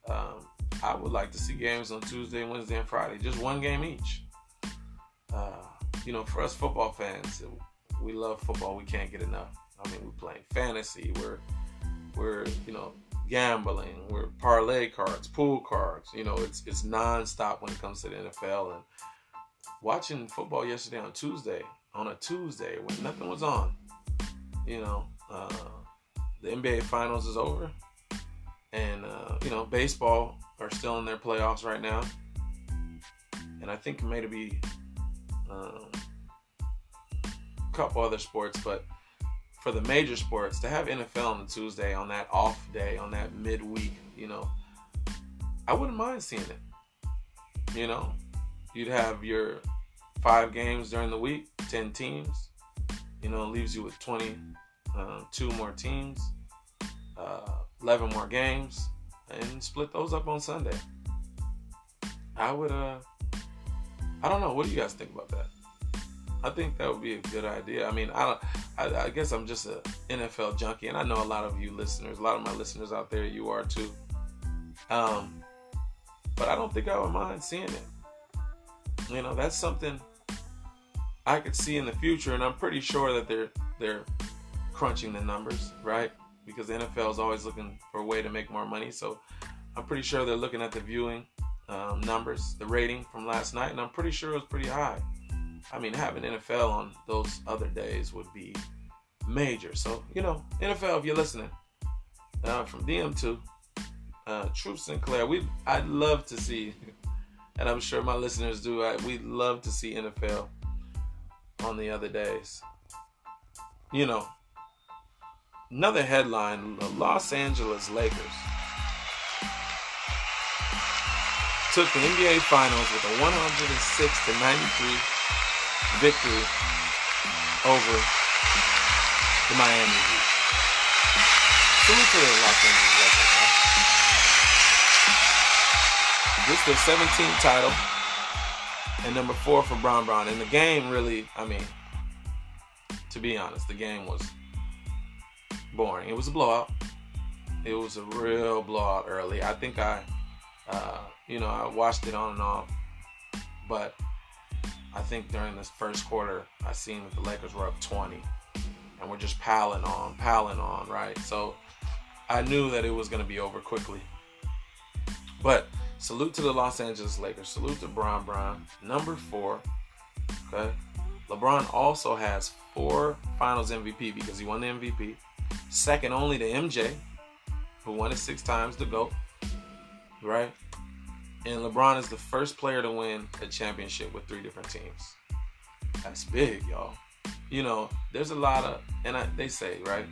Um, 0.09 0.47
I 0.83 0.95
would 0.95 1.13
like 1.13 1.31
to 1.33 1.39
see 1.39 1.55
games 1.55 1.91
on 1.91 2.01
Tuesday, 2.03 2.45
Wednesday, 2.45 2.77
and 2.77 2.89
Friday. 2.89 3.19
Just 3.19 3.39
one 3.39 3.61
game 3.61 3.85
each. 3.85 4.25
Uh, 5.33 5.63
you 6.05 6.13
know, 6.13 6.25
for 6.25 6.43
us 6.43 6.55
football 6.55 6.93
fans, 6.93 7.43
we 8.03 8.13
love 8.13 8.41
football. 8.41 8.77
We 8.77 8.85
can't 8.85 9.11
get 9.11 9.23
enough. 9.23 9.57
I 9.85 9.89
mean, 9.91 10.01
we're 10.05 10.13
playing 10.13 10.45
fantasy. 10.53 11.13
We're 11.21 11.39
we're 12.17 12.45
you 12.67 12.73
know 12.73 12.93
gambling. 13.29 14.07
We're 14.09 14.29
parlay 14.39 14.89
cards, 14.89 15.27
pool 15.27 15.61
cards. 15.61 16.11
You 16.15 16.25
know, 16.25 16.37
it's 16.37 16.63
it's 16.67 16.83
nonstop 16.83 17.63
when 17.63 17.73
it 17.73 17.81
comes 17.81 18.03
to 18.03 18.09
the 18.09 18.17
NFL. 18.17 18.75
And 18.75 18.83
watching 19.83 20.29
football 20.29 20.67
yesterday 20.67 20.99
on 20.99 21.13
Tuesday, 21.13 21.63
on 21.95 22.09
a 22.09 22.15
Tuesday 22.17 22.79
when 22.83 23.03
nothing 23.03 23.29
was 23.29 23.43
on. 23.43 23.75
You 24.67 24.81
know, 24.81 25.05
uh, 25.31 25.49
the 26.43 26.51
NBA 26.51 26.83
Finals 26.83 27.27
is 27.27 27.37
over, 27.37 27.71
and 28.73 29.05
uh, 29.05 29.39
you 29.45 29.51
know 29.51 29.65
baseball 29.65 30.39
are 30.61 30.71
still 30.71 30.99
in 30.99 31.05
their 31.05 31.17
playoffs 31.17 31.65
right 31.65 31.81
now. 31.81 32.03
And 33.61 33.71
I 33.71 33.77
think 33.77 34.03
maybe 34.03 34.61
um, 35.51 35.91
a 36.59 37.77
couple 37.77 38.03
other 38.03 38.19
sports, 38.19 38.61
but 38.63 38.85
for 39.63 39.73
the 39.73 39.81
major 39.83 40.17
sports 40.17 40.61
to 40.61 40.69
have 40.69 40.87
NFL 40.89 41.27
on 41.27 41.39
the 41.41 41.47
Tuesday 41.47 41.95
on 41.95 42.09
that 42.09 42.29
off 42.31 42.61
day 42.73 42.99
on 42.99 43.11
that 43.13 43.35
midweek, 43.35 43.93
you 44.17 44.27
know, 44.27 44.51
I 45.67 45.73
wouldn't 45.73 45.97
mind 45.97 46.23
seeing 46.23 46.43
it. 46.43 46.59
You 47.75 47.87
know, 47.87 48.13
you'd 48.75 48.89
have 48.89 49.25
your 49.25 49.61
five 50.25 50.55
games 50.55 50.91
during 50.91 51.11
the 51.11 51.19
week, 51.19 51.49
ten 51.69 51.93
teams. 51.93 52.49
You 53.23 53.29
know, 53.29 53.45
leaves 53.45 53.77
you 53.77 53.83
with 53.83 53.99
22 54.01 54.97
uh, 54.97 55.53
more 55.55 55.71
teams, 55.73 56.21
uh, 57.17 57.53
eleven 57.81 58.11
more 58.11 58.27
games, 58.27 58.89
and 59.31 59.63
split 59.63 59.93
those 59.93 60.13
up 60.13 60.27
on 60.27 60.41
Sunday. 60.41 60.77
I 62.37 62.51
would, 62.51 62.73
uh, 62.73 62.99
I 64.23 64.29
don't 64.29 64.41
know. 64.41 64.53
What 64.53 64.67
do 64.67 64.73
you 64.73 64.81
guys 64.81 64.95
think 64.95 65.13
about 65.15 65.29
that? 65.29 65.47
I 66.43 66.51
think 66.51 66.77
that 66.79 66.91
would 66.91 67.01
be 67.01 67.15
a 67.15 67.21
good 67.31 67.45
idea. 67.45 67.89
I 67.89 67.93
mean, 67.93 68.11
I 68.11 68.25
don't. 68.25 68.41
I, 68.77 69.05
I, 69.05 69.11
guess 69.11 69.33
I'm 69.33 69.47
just 69.47 69.67
a 69.67 69.81
NFL 70.11 70.59
junkie, 70.59 70.89
and 70.89 70.97
I 70.97 71.03
know 71.03 71.23
a 71.23 71.25
lot 71.25 71.45
of 71.45 71.61
you 71.61 71.71
listeners, 71.71 72.19
a 72.19 72.23
lot 72.23 72.37
of 72.37 72.45
my 72.45 72.53
listeners 72.53 72.93
out 72.93 73.11
there, 73.11 73.25
you 73.25 73.49
are 73.51 73.63
too. 73.63 73.91
Um, 74.91 75.43
but 76.37 76.49
I 76.49 76.55
don't 76.55 76.73
think 76.73 76.89
I 76.89 76.99
would 76.99 77.13
mind 77.13 77.43
seeing 77.43 77.65
it. 77.65 77.83
You 79.09 79.23
know, 79.23 79.35
that's 79.35 79.57
something 79.57 80.01
I 81.27 81.41
could 81.41 81.57
see 81.57 81.77
in 81.77 81.87
the 81.87 81.93
future, 81.93 82.35
and 82.35 82.45
I'm 82.45 82.55
pretty 82.55 82.81
sure 82.81 83.13
that 83.15 83.29
they're 83.29 83.51
they're 83.79 84.05
crunching 84.73 85.13
the 85.13 85.21
numbers, 85.21 85.73
right? 85.83 86.13
Because 86.45 86.67
the 86.67 86.75
NFL 86.75 87.13
is 87.13 87.19
always 87.19 87.45
looking 87.45 87.79
for 87.91 88.01
a 88.01 88.05
way 88.05 88.21
to 88.21 88.29
make 88.29 88.51
more 88.51 88.67
money. 88.67 88.91
So 88.91 89.21
I'm 89.77 89.85
pretty 89.85 90.03
sure 90.03 90.25
they're 90.25 90.37
looking 90.37 90.61
at 90.61 90.73
the 90.73 90.81
viewing 90.81 91.27
um, 91.69 92.01
numbers, 92.03 92.57
the 92.59 92.67
rating 92.67 93.07
from 93.11 93.27
last 93.27 93.55
night, 93.55 93.71
and 93.71 93.81
I'm 93.81 93.89
pretty 93.91 94.11
sure 94.11 94.33
it 94.33 94.35
was 94.35 94.45
pretty 94.51 94.69
high. 94.69 95.01
I 95.73 95.79
mean, 95.79 95.95
having 95.95 96.25
NFL 96.25 96.71
on 96.71 96.93
those 97.07 97.41
other 97.47 97.69
days 97.69 98.13
would 98.13 98.31
be 98.35 98.55
major. 99.27 99.75
So, 99.75 100.05
you 100.15 100.21
know, 100.21 100.45
NFL, 100.61 100.99
if 100.99 101.05
you're 101.07 101.17
listening, 101.17 101.51
uh, 102.45 102.65
from 102.65 102.87
DM2, 102.87 103.39
uh, 104.27 104.49
Truth 104.55 104.81
Sinclair, 104.81 105.27
we 105.27 105.47
I'd 105.67 105.87
love 105.87 106.27
to 106.27 106.37
see, 106.39 106.75
and 107.59 107.69
I'm 107.69 107.81
sure 107.81 108.03
my 108.03 108.15
listeners 108.15 108.61
do. 108.61 108.83
I, 108.83 108.97
we'd 109.07 109.25
love 109.25 109.63
to 109.63 109.71
see 109.71 109.95
NFL 109.95 110.49
on 111.65 111.77
the 111.77 111.91
other 111.91 112.09
days. 112.09 112.63
You 113.93 114.07
know, 114.07 114.27
another 115.71 116.03
headline: 116.03 116.77
the 116.77 116.89
Los 116.91 117.33
Angeles 117.33 117.91
Lakers 117.91 118.37
took 121.73 121.91
the 121.91 122.01
NBA 122.01 122.39
Finals 122.47 122.87
with 122.93 123.03
a 123.03 123.15
106 123.19 123.27
to 123.27 124.33
93 124.39 124.95
victory 125.99 126.45
over 127.67 127.95
the 129.49 129.57
Miami 129.57 129.99
Heat. 130.07 130.27
Salute 131.89 132.11
to 132.15 132.21
Los 132.45 132.61
Angeles 132.63 132.95
Lakers, 133.01 133.31
man. 133.35 133.51
This 136.47 136.61
is 136.61 136.67
their 136.69 136.81
17th 136.95 137.39
title 137.41 137.94
and 139.05 139.15
number 139.15 139.33
four 139.33 139.63
for 139.63 139.77
Bron 139.77 140.05
Bron. 140.05 140.29
And 140.29 140.41
the 140.41 140.47
game 140.47 140.91
really, 140.91 141.29
I 141.37 141.45
mean, 141.45 141.63
to 143.11 143.19
be 143.19 143.37
honest, 143.37 143.69
the 143.69 143.75
game 143.75 144.07
was 144.07 144.23
boring. 145.75 146.09
It 146.09 146.17
was 146.17 146.29
a 146.29 146.31
blowout. 146.31 146.71
It 147.65 147.75
was 147.75 147.97
a 147.97 148.03
real 148.03 148.63
blowout 148.63 149.07
early. 149.09 149.43
I 149.43 149.55
think 149.55 149.79
I, 149.79 150.03
uh, 150.69 150.99
you 151.29 151.41
know, 151.41 151.47
I 151.47 151.67
watched 151.67 152.07
it 152.07 152.15
on 152.15 152.33
and 152.33 152.43
off 152.43 152.69
but 153.69 153.95
I 154.95 155.01
think 155.01 155.31
during 155.33 155.57
this 155.57 155.71
first 155.71 156.07
quarter, 156.09 156.43
I 156.67 156.73
seen 156.73 157.03
that 157.05 157.15
the 157.15 157.21
Lakers 157.29 157.55
were 157.55 157.67
up 157.67 157.81
20, 157.81 158.21
and 159.01 159.11
we're 159.11 159.17
just 159.17 159.41
piling 159.41 159.85
on, 159.85 160.15
piling 160.17 160.59
on, 160.59 160.89
right? 160.89 161.17
So 161.19 161.55
I 162.29 162.43
knew 162.43 162.71
that 162.71 162.85
it 162.85 162.91
was 162.91 163.09
going 163.09 163.23
to 163.23 163.29
be 163.29 163.41
over 163.41 163.59
quickly. 163.61 164.01
But 165.43 165.69
salute 165.99 166.35
to 166.35 166.43
the 166.43 166.53
Los 166.53 166.81
Angeles 166.81 167.19
Lakers. 167.19 167.49
Salute 167.49 167.81
to 167.81 167.89
Bron 167.89 168.25
Bron, 168.25 168.65
number 168.83 169.17
four. 169.17 169.61
Okay. 170.53 170.71
LeBron 171.29 171.73
also 171.73 172.15
has 172.15 172.53
four 172.75 173.17
Finals 173.39 173.71
MVP 173.71 174.15
because 174.15 174.39
he 174.39 174.45
won 174.45 174.61
the 174.61 174.67
MVP, 174.67 175.17
second 175.71 176.13
only 176.13 176.39
to 176.39 176.45
MJ, 176.45 176.93
who 177.85 177.93
won 177.93 178.13
it 178.13 178.19
six 178.19 178.43
times, 178.43 178.77
the 178.77 178.85
GOAT, 178.85 179.13
right? 180.23 180.53
And 181.47 181.61
LeBron 181.61 181.99
is 181.99 182.09
the 182.09 182.17
first 182.17 182.57
player 182.57 182.83
to 182.83 182.91
win 182.91 183.27
a 183.43 183.47
championship 183.47 184.13
with 184.15 184.25
three 184.27 184.43
different 184.43 184.69
teams. 184.69 185.15
That's 186.03 186.25
big, 186.25 186.67
y'all. 186.67 186.95
You 187.51 187.63
know, 187.63 187.89
there's 188.13 188.31
a 188.31 188.35
lot 188.35 188.65
of, 188.65 188.83
and 189.05 189.17
I, 189.17 189.27
they 189.37 189.49
say, 189.49 189.79
right? 189.87 190.07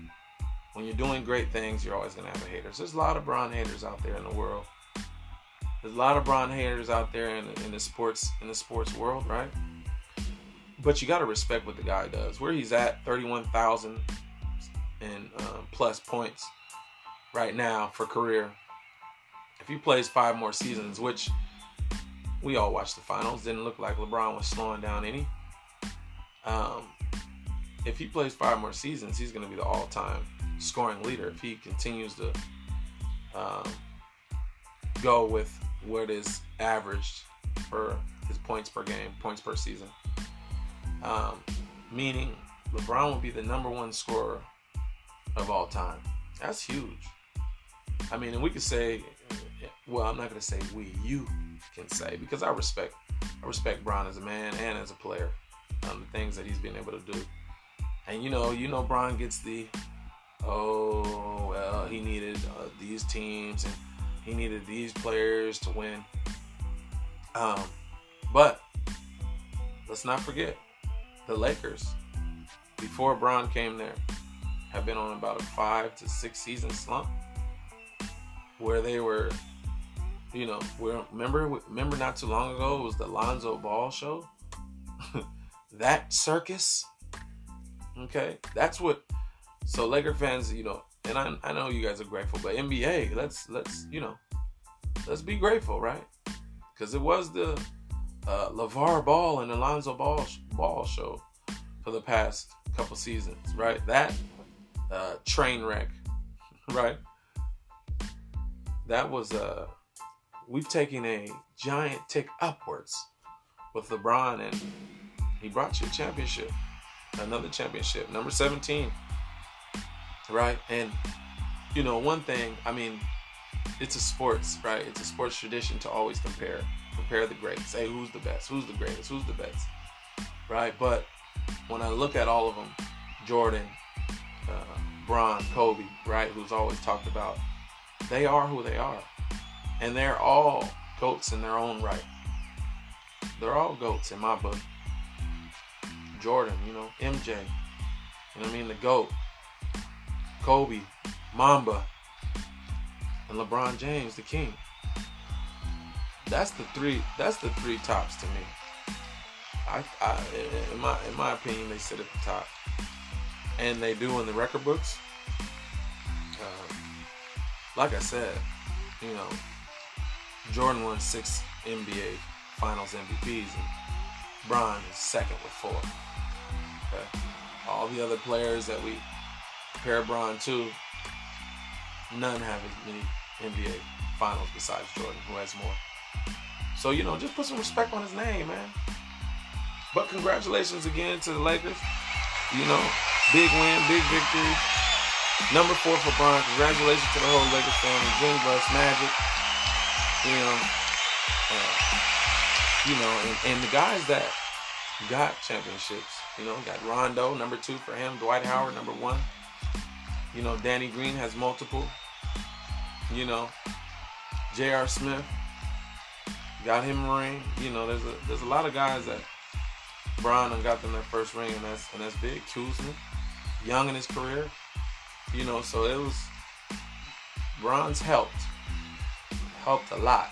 When 0.75 0.85
you're 0.85 0.95
doing 0.95 1.25
great 1.25 1.51
things, 1.51 1.85
you're 1.85 1.95
always 1.95 2.15
going 2.15 2.31
to 2.31 2.39
have 2.39 2.49
haters. 2.49 2.79
There's 2.79 2.95
a 2.95 2.99
lot 2.99 3.17
of 3.17 3.25
Bron 3.25 3.53
haters 3.53 3.85
out 3.85 4.03
there 4.03 4.17
in 4.17 4.25
the 4.25 4.33
world. 4.33 4.65
There's 5.83 5.95
a 5.95 5.99
lot 5.99 6.17
of 6.17 6.25
Bron 6.25 6.49
haters 6.49 6.91
out 6.91 7.12
there 7.12 7.37
in, 7.37 7.45
in 7.65 7.73
the 7.73 7.81
sports 7.81 8.31
in 8.41 8.47
the 8.47 8.55
sports 8.55 8.97
world, 8.97 9.27
right? 9.27 9.51
But 10.81 11.03
you 11.03 11.09
got 11.09 11.19
to 11.19 11.25
respect 11.25 11.67
what 11.67 11.77
the 11.77 11.83
guy 11.83 12.09
does. 12.09 12.41
Where 12.41 12.53
he's 12.53 12.73
at, 12.73 13.05
31,000 13.05 13.99
and 15.01 15.31
um, 15.39 15.67
plus 15.73 15.99
points 15.99 16.47
right 17.35 17.55
now 17.55 17.91
for 17.95 18.07
career. 18.07 18.51
If 19.61 19.67
he 19.67 19.77
plays 19.77 20.09
five 20.09 20.37
more 20.37 20.53
seasons, 20.53 21.01
which 21.01 21.29
we 22.43 22.57
all 22.57 22.73
watched 22.73 22.95
the 22.95 23.01
finals, 23.01 23.45
didn't 23.45 23.65
look 23.65 23.79
like 23.79 23.97
LeBron 23.97 24.37
was 24.37 24.47
slowing 24.47 24.81
down 24.81 25.05
any. 25.05 25.27
Um, 26.45 26.85
if 27.87 27.99
he 27.99 28.07
plays 28.07 28.35
five 28.35 28.59
more 28.59 28.73
seasons, 28.73 29.19
he's 29.19 29.33
going 29.33 29.45
to 29.45 29.51
be 29.51 29.57
the 29.57 29.65
all-time 29.65 30.25
scoring 30.59 31.03
leader. 31.03 31.29
If 31.29 31.41
he 31.41 31.57
continues 31.57 32.15
to 32.15 32.33
um, 33.35 33.65
go 35.03 35.27
with 35.27 35.57
what 35.87 36.11
is 36.11 36.41
averaged 36.61 37.23
for 37.69 37.97
his 38.29 38.39
points 38.39 38.69
per 38.69 38.83
game, 38.83 39.11
points 39.21 39.41
per 39.41 39.57
season 39.57 39.89
um, 41.03 41.43
meaning 41.91 42.35
LeBron 42.73 43.12
will 43.12 43.21
be 43.21 43.31
the 43.31 43.43
number 43.43 43.69
one 43.69 43.93
scorer 43.93 44.41
of 45.37 45.51
all 45.51 45.67
time. 45.67 45.99
That's 46.41 46.62
huge. 46.62 47.07
I 48.11 48.17
mean, 48.17 48.35
and 48.35 48.43
we 48.43 48.51
could 48.51 48.62
say, 48.62 49.03
well, 49.87 50.07
I'm 50.07 50.17
not 50.17 50.33
to 50.35 50.41
say 50.41 50.59
we, 50.75 50.93
you 51.05 51.27
can 51.75 51.89
say, 51.89 52.17
because 52.19 52.43
I 52.43 52.51
respect, 52.51 52.95
I 53.43 53.47
respect 53.47 53.85
Bron 53.85 54.07
as 54.07 54.17
a 54.17 54.21
man 54.21 54.55
and 54.61 54.79
as 54.79 54.91
a 54.91 54.95
player, 54.95 55.31
um, 55.91 56.05
the 56.05 56.19
things 56.19 56.37
that 56.37 56.47
he's 56.47 56.59
been 56.59 56.77
able 56.77 56.93
to 56.93 57.12
do. 57.12 57.19
And 58.09 58.23
you 58.23 58.31
know, 58.31 58.51
you 58.51 58.69
know, 58.69 58.83
Bron 58.83 59.17
gets 59.17 59.39
the, 59.39 59.67
oh 60.45 61.49
well, 61.51 61.87
he 61.87 62.01
needed 62.01 62.37
uh, 62.59 62.69
these 62.81 63.05
teams 63.05 63.65
and 63.65 63.73
he 64.25 64.35
needed 64.35 64.67
these 64.67 64.93
players 64.93 65.59
to 65.61 65.71
win. 65.71 66.05
Um, 67.35 67.62
but 68.33 68.61
let's 69.88 70.05
not 70.05 70.21
forget, 70.21 70.57
the 71.26 71.35
Lakers, 71.35 71.87
before 72.79 73.14
Bron 73.14 73.49
came 73.50 73.76
there, 73.79 73.95
have 74.71 74.87
been 74.87 74.97
on 74.97 75.17
about 75.17 75.41
a 75.41 75.45
five 75.45 75.95
to 75.97 76.09
six 76.09 76.38
season 76.38 76.71
slump 76.71 77.09
where 78.59 78.81
they 78.81 79.00
were, 79.00 79.31
you 80.33 80.47
know, 80.47 80.61
where 80.79 81.00
remember 81.12 81.49
remember 81.69 81.97
not 81.97 82.17
too 82.17 82.26
long 82.26 82.55
ago 82.55 82.83
was 82.83 82.97
the 82.97 83.07
Lonzo 83.07 83.57
Ball 83.57 83.91
show. 83.91 84.26
that 85.75 86.12
circus. 86.12 86.85
Okay, 87.99 88.38
that's 88.55 88.81
what. 88.81 89.02
So 89.67 89.87
Laker 89.87 90.14
fans, 90.14 90.52
you 90.52 90.64
know, 90.64 90.83
and 91.09 91.18
I, 91.18 91.35
I 91.42 91.52
know 91.52 91.68
you 91.68 91.82
guys 91.82 92.00
are 92.00 92.04
grateful, 92.04 92.38
but 92.42 92.54
NBA, 92.56 93.14
let's 93.14 93.49
let's 93.49 93.87
you 93.90 94.00
know, 94.00 94.16
let's 95.06 95.23
be 95.23 95.37
grateful, 95.37 95.80
right? 95.80 96.04
Because 96.75 96.94
it 96.94 97.00
was 97.00 97.32
the 97.32 97.61
uh, 98.26 98.50
LeVar 98.50 99.04
Ball 99.04 99.40
and 99.40 99.50
Alonzo 99.50 99.94
Ball, 99.94 100.25
Ball 100.52 100.85
show 100.85 101.23
for 101.82 101.90
the 101.90 102.00
past 102.00 102.52
couple 102.76 102.97
seasons, 102.97 103.54
right? 103.56 103.85
That 103.87 104.14
uh, 104.90 105.14
train 105.26 105.62
wreck, 105.62 105.88
right? 106.71 106.97
That 108.87 109.11
was 109.11 109.32
uh, 109.32 109.66
we've 110.49 110.68
taken 110.68 111.04
a 111.04 111.28
giant 111.56 112.00
tick 112.09 112.28
upwards 112.40 112.97
with 113.75 113.88
LeBron, 113.88 114.40
and 114.40 114.61
he 115.40 115.49
brought 115.49 115.80
you 115.80 115.87
a 115.87 115.90
championship, 115.90 116.50
another 117.21 117.49
championship, 117.49 118.11
number 118.12 118.30
17, 118.30 118.90
right? 120.33 120.59
And 120.69 120.91
you 121.75 121.83
know, 121.83 121.99
one 121.99 122.21
thing, 122.21 122.57
I 122.67 122.73
mean, 122.73 123.01
it's 123.81 123.97
a 123.97 124.01
sports, 124.01 124.59
right? 124.62 124.87
It's 124.87 125.01
a 125.01 125.05
sports 125.05 125.37
tradition 125.37 125.79
to 125.81 125.91
always 125.91 126.19
compare 126.19 126.61
compare 126.95 127.27
the 127.27 127.35
greats. 127.35 127.67
Say 127.67 127.87
who's 127.87 128.11
the 128.11 128.19
best, 128.21 128.49
who's 128.49 128.67
the 128.67 128.75
greatest, 128.75 129.09
who's 129.09 129.25
the 129.25 129.33
best, 129.33 129.67
right? 130.49 130.75
But 130.79 131.05
when 131.69 131.83
I 131.83 131.89
look 131.89 132.17
at 132.17 132.29
all 132.29 132.49
of 132.49 132.57
them, 132.57 132.69
Jordan, 133.27 133.62
uh, 134.49 135.43
Kobe, 135.55 135.85
right, 136.07 136.29
who's 136.31 136.53
always 136.53 136.81
talked 136.81 137.07
about, 137.07 137.39
they 138.09 138.27
are 138.27 138.47
who 138.47 138.62
they 138.62 138.77
are, 138.77 139.03
and 139.81 139.97
they're 139.97 140.19
all 140.19 140.69
goats 141.01 141.33
in 141.33 141.43
their 141.43 141.59
own 141.59 141.83
right. 141.83 142.03
They're 143.41 143.55
all 143.55 143.75
goats 143.75 144.12
in 144.12 144.19
my 144.19 144.37
book. 144.37 144.57
Jordan, 146.21 146.55
you 146.67 146.73
know, 146.73 146.89
MJ, 147.01 147.37
you 148.37 148.43
know 148.43 148.49
I 148.49 148.53
mean, 148.53 148.69
the 148.69 148.75
goat, 148.75 149.11
Kobe, 150.42 150.80
Mamba, 151.34 151.84
and 153.28 153.38
LeBron 153.38 153.78
James, 153.78 154.16
the 154.16 154.22
king. 154.22 154.52
That's 156.26 156.50
the 156.52 156.64
three. 156.75 157.02
That's 157.18 157.37
the 157.37 157.50
three 157.61 157.78
tops 157.78 158.16
to 158.16 158.26
me. 158.26 158.42
I, 159.68 159.84
I 160.00 160.18
in 160.72 160.80
my 160.80 160.96
in 161.08 161.16
my 161.16 161.32
opinion, 161.32 161.68
they 161.68 161.78
sit 161.78 162.00
at 162.00 162.06
the 162.12 162.18
top, 162.25 162.46
and 163.58 163.82
they 163.82 163.94
do 163.94 164.18
in 164.20 164.26
the 164.26 164.32
record 164.32 164.64
books. 164.64 164.99
Um, 166.40 166.76
like 167.76 167.94
I 167.94 168.00
said, 168.00 168.37
you 169.00 169.12
know, 169.14 169.28
Jordan 170.52 170.82
won 170.84 170.99
six 171.00 171.42
NBA 171.64 172.16
Finals 172.56 172.94
MVPs, 172.94 173.54
and 173.54 174.49
Bron 174.49 174.80
is 174.90 174.96
second 174.96 175.37
with 175.42 175.52
four. 175.52 175.70
Okay. 176.88 177.04
All 177.68 177.88
the 177.88 178.04
other 178.04 178.16
players 178.16 178.66
that 178.66 178.82
we 178.82 178.94
compare 179.83 180.03
Bron 180.05 180.39
to, 180.39 180.71
none 182.15 182.41
have 182.41 182.61
as 182.62 182.75
many 182.87 183.03
NBA 183.43 183.75
Finals 184.17 184.47
besides 184.55 184.87
Jordan, 184.95 185.19
who 185.27 185.35
has 185.35 185.57
more. 185.59 185.75
So, 186.79 186.91
you 186.95 187.03
know, 187.03 187.19
just 187.19 187.35
put 187.35 187.47
some 187.47 187.59
respect 187.59 187.93
on 187.93 188.03
his 188.03 188.15
name, 188.15 188.47
man. 188.47 188.69
But 189.93 190.09
congratulations 190.09 190.87
again 190.87 191.19
to 191.27 191.33
the 191.35 191.43
Lakers. 191.43 191.75
You 192.55 192.62
know, 192.71 192.79
big 193.35 193.51
win, 193.59 193.79
big 193.91 194.07
victory. 194.07 194.55
Number 195.51 195.75
four 195.83 195.99
for 195.99 196.15
Bron. 196.15 196.39
Congratulations 196.55 197.11
to 197.15 197.19
the 197.19 197.27
whole 197.27 197.43
Lakers 197.51 197.79
family. 197.83 198.12
Jim 198.23 198.39
Buss, 198.47 198.62
Magic. 198.71 199.11
You 200.31 200.39
know, 200.47 200.59
uh, 201.51 201.73
you 202.87 202.95
know, 203.03 203.12
and, 203.27 203.35
and 203.51 203.59
the 203.59 203.73
guys 203.75 204.07
that 204.07 204.31
got 205.11 205.35
championships. 205.43 206.23
You 206.39 206.47
know, 206.47 206.55
got 206.65 206.79
Rondo, 206.87 207.35
number 207.35 207.57
two 207.57 207.77
for 207.83 207.99
him. 207.99 208.17
Dwight 208.19 208.47
Howard, 208.47 208.77
number 208.77 208.93
one. 208.93 209.19
You 210.35 210.43
know, 210.43 210.57
Danny 210.59 210.89
Green 210.89 211.15
has 211.15 211.37
multiple. 211.37 211.85
You 213.15 213.27
know, 213.27 213.49
J.R. 214.55 214.89
Smith, 214.89 215.25
got 216.65 216.85
him 216.85 217.05
a 217.05 217.19
ring. 217.21 217.43
You 217.61 217.71
know, 217.71 217.87
there's 217.87 218.05
a 218.05 218.15
there's 218.27 218.43
a 218.43 218.47
lot 218.47 218.65
of 218.65 218.73
guys 218.73 219.05
that 219.07 219.19
Bron 220.23 220.53
and 220.53 220.62
got 220.62 220.81
them 220.81 220.93
their 220.93 221.03
first 221.03 221.35
ring, 221.35 221.53
and 221.53 221.65
that's 221.65 221.93
and 221.93 222.03
that's 222.03 222.17
big. 222.17 222.41
Kuzma, 222.47 222.93
young 223.67 223.89
in 223.89 223.95
his 223.95 224.07
career, 224.07 224.51
you 225.35 225.45
know, 225.45 225.61
so 225.61 225.85
it 225.85 225.97
was 225.97 226.17
Bron's 227.61 228.01
helped 228.01 228.33
helped 229.65 229.91
a 229.93 229.97
lot 229.97 230.29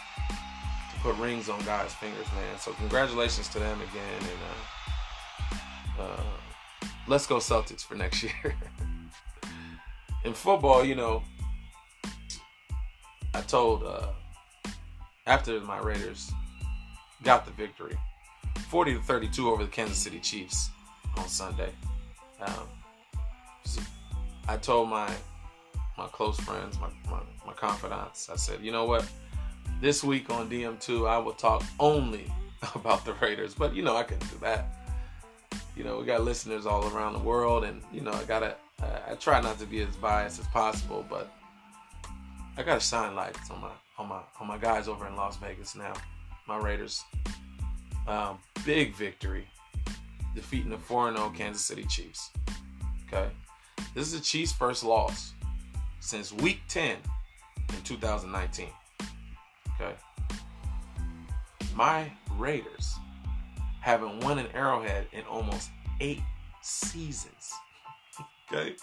to 0.92 1.00
put 1.00 1.16
rings 1.16 1.48
on 1.48 1.60
guys' 1.64 1.94
fingers, 1.94 2.26
man. 2.34 2.58
So 2.58 2.72
congratulations 2.72 3.48
to 3.48 3.58
them 3.58 3.78
again, 3.80 4.22
and 4.22 6.00
uh, 6.00 6.02
uh, 6.02 6.22
let's 7.06 7.26
go 7.26 7.36
Celtics 7.36 7.84
for 7.84 7.94
next 7.94 8.22
year. 8.22 8.56
In 10.24 10.32
football, 10.34 10.84
you 10.84 10.94
know, 10.94 11.22
I 13.34 13.40
told. 13.42 13.84
Uh, 13.84 14.08
after 15.30 15.60
my 15.60 15.78
Raiders 15.78 16.32
got 17.22 17.46
the 17.46 17.52
victory, 17.52 17.96
40 18.68 18.94
to 18.94 19.00
32 19.02 19.48
over 19.48 19.64
the 19.64 19.70
Kansas 19.70 19.96
City 19.96 20.18
Chiefs 20.18 20.70
on 21.16 21.28
Sunday. 21.28 21.70
Um, 22.40 22.66
I 24.48 24.56
told 24.56 24.88
my 24.88 25.08
my 25.96 26.06
close 26.06 26.40
friends, 26.40 26.78
my, 26.80 26.88
my, 27.10 27.20
my 27.46 27.52
confidants, 27.52 28.30
I 28.30 28.36
said, 28.36 28.60
you 28.62 28.72
know 28.72 28.86
what? 28.86 29.06
This 29.82 30.02
week 30.02 30.30
on 30.30 30.48
DM2, 30.48 31.06
I 31.06 31.18
will 31.18 31.34
talk 31.34 31.62
only 31.78 32.24
about 32.74 33.04
the 33.04 33.12
Raiders, 33.14 33.54
but 33.54 33.74
you 33.74 33.82
know 33.82 33.96
I 33.96 34.02
couldn't 34.02 34.28
do 34.30 34.38
that. 34.40 34.66
You 35.76 35.84
know, 35.84 35.98
we 35.98 36.06
got 36.06 36.22
listeners 36.22 36.64
all 36.66 36.88
around 36.88 37.12
the 37.12 37.18
world, 37.20 37.64
and 37.64 37.82
you 37.92 38.00
know 38.00 38.12
I 38.12 38.24
gotta. 38.24 38.56
I 38.82 39.14
try 39.14 39.40
not 39.40 39.58
to 39.58 39.66
be 39.66 39.82
as 39.82 39.96
biased 39.96 40.40
as 40.40 40.46
possible, 40.48 41.04
but 41.08 41.32
I 42.56 42.62
got 42.62 42.78
a 42.78 42.80
shine 42.80 43.14
lights 43.14 43.50
on 43.50 43.60
my 43.60 43.70
on 43.98 44.08
my 44.08 44.20
on 44.40 44.46
my 44.46 44.58
guys 44.58 44.88
over 44.88 45.06
in 45.06 45.16
Las 45.16 45.36
Vegas 45.36 45.74
now. 45.74 45.92
My 46.48 46.56
Raiders, 46.58 47.04
um, 48.08 48.38
big 48.64 48.94
victory, 48.94 49.46
defeating 50.34 50.70
the 50.70 50.76
4-0 50.76 51.34
Kansas 51.34 51.64
City 51.64 51.84
Chiefs. 51.84 52.30
Okay, 53.06 53.30
this 53.94 54.06
is 54.06 54.12
the 54.12 54.20
Chiefs' 54.20 54.52
first 54.52 54.84
loss 54.84 55.34
since 56.00 56.32
Week 56.32 56.60
10 56.68 56.96
in 57.68 57.82
2019. 57.84 58.68
Okay, 59.74 59.94
my 61.74 62.10
Raiders 62.36 62.94
haven't 63.80 64.20
won 64.20 64.38
an 64.38 64.46
Arrowhead 64.54 65.06
in 65.12 65.22
almost 65.24 65.70
eight 66.00 66.20
seasons. 66.62 67.52
Okay, 68.52 68.74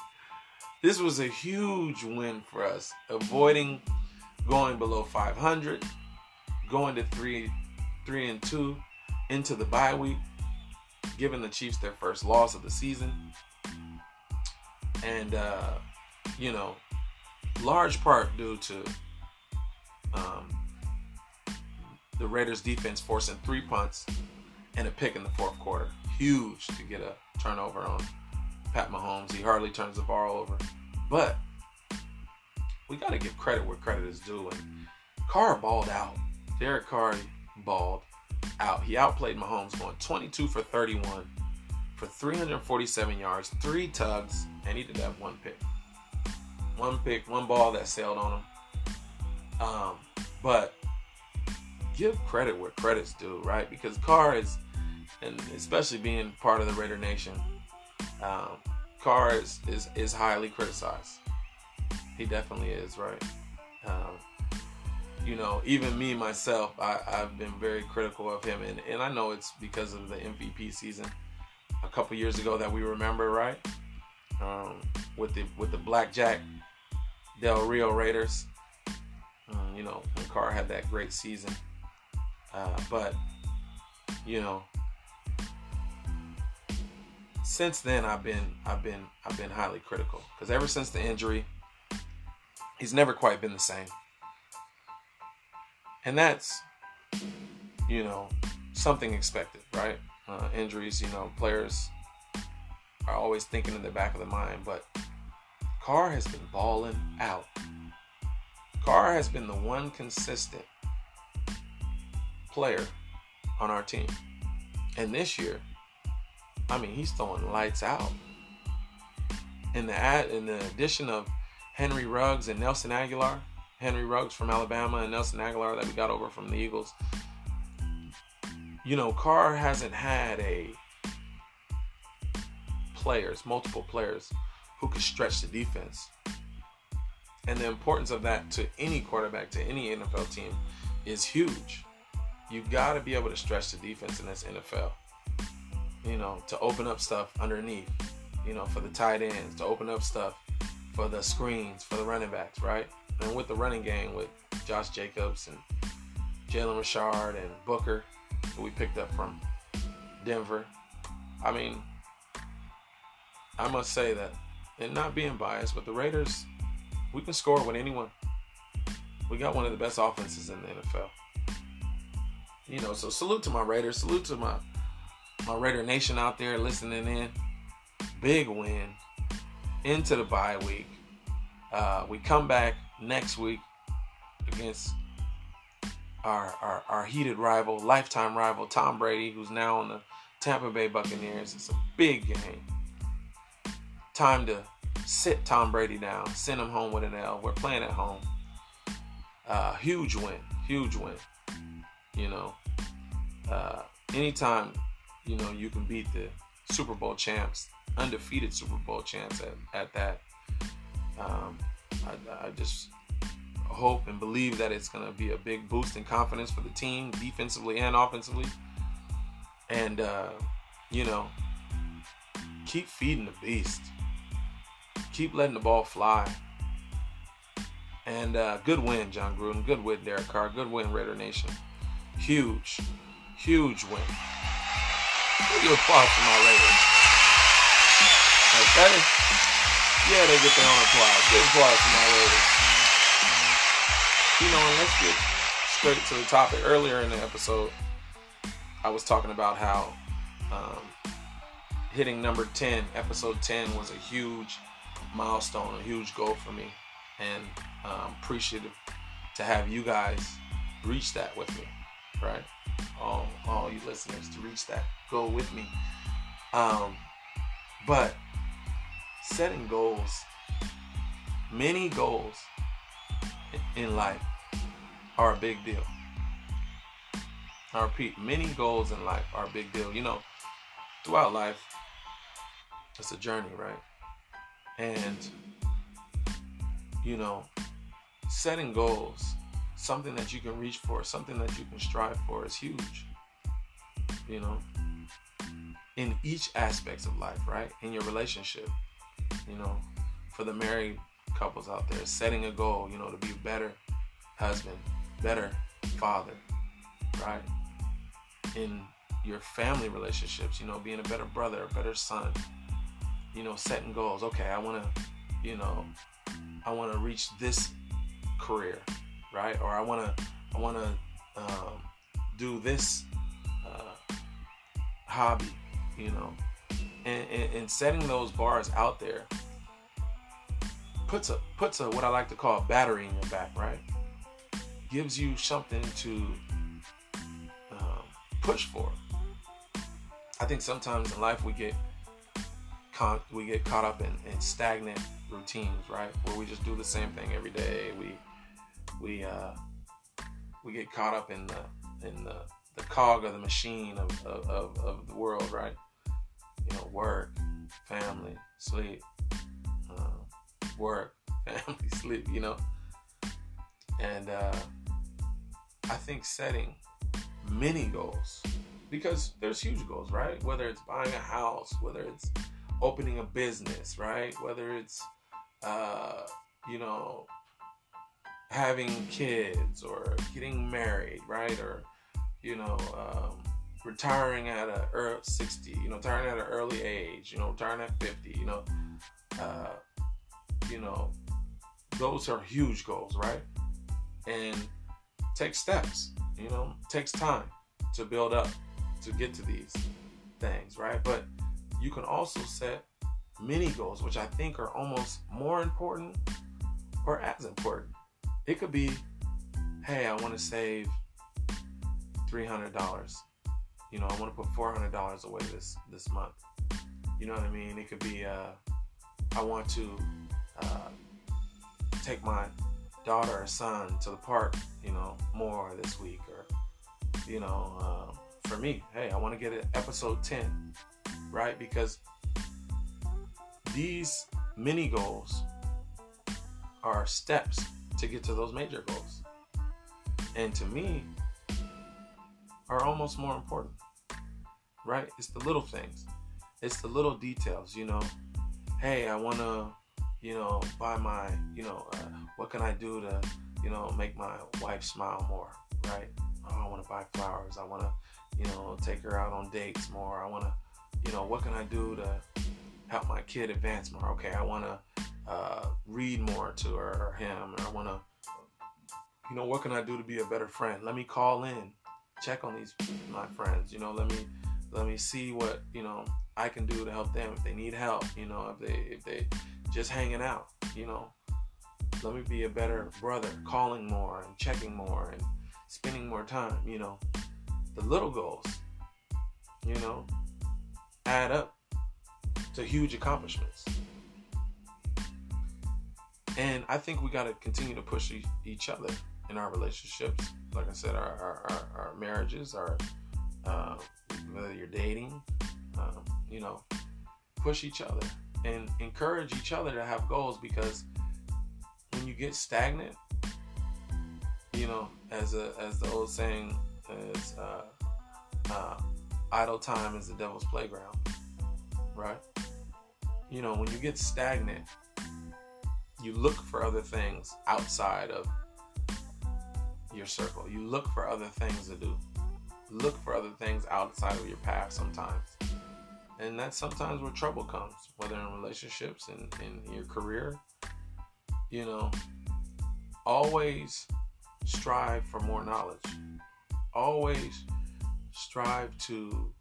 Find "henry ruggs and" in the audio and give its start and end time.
121.74-122.60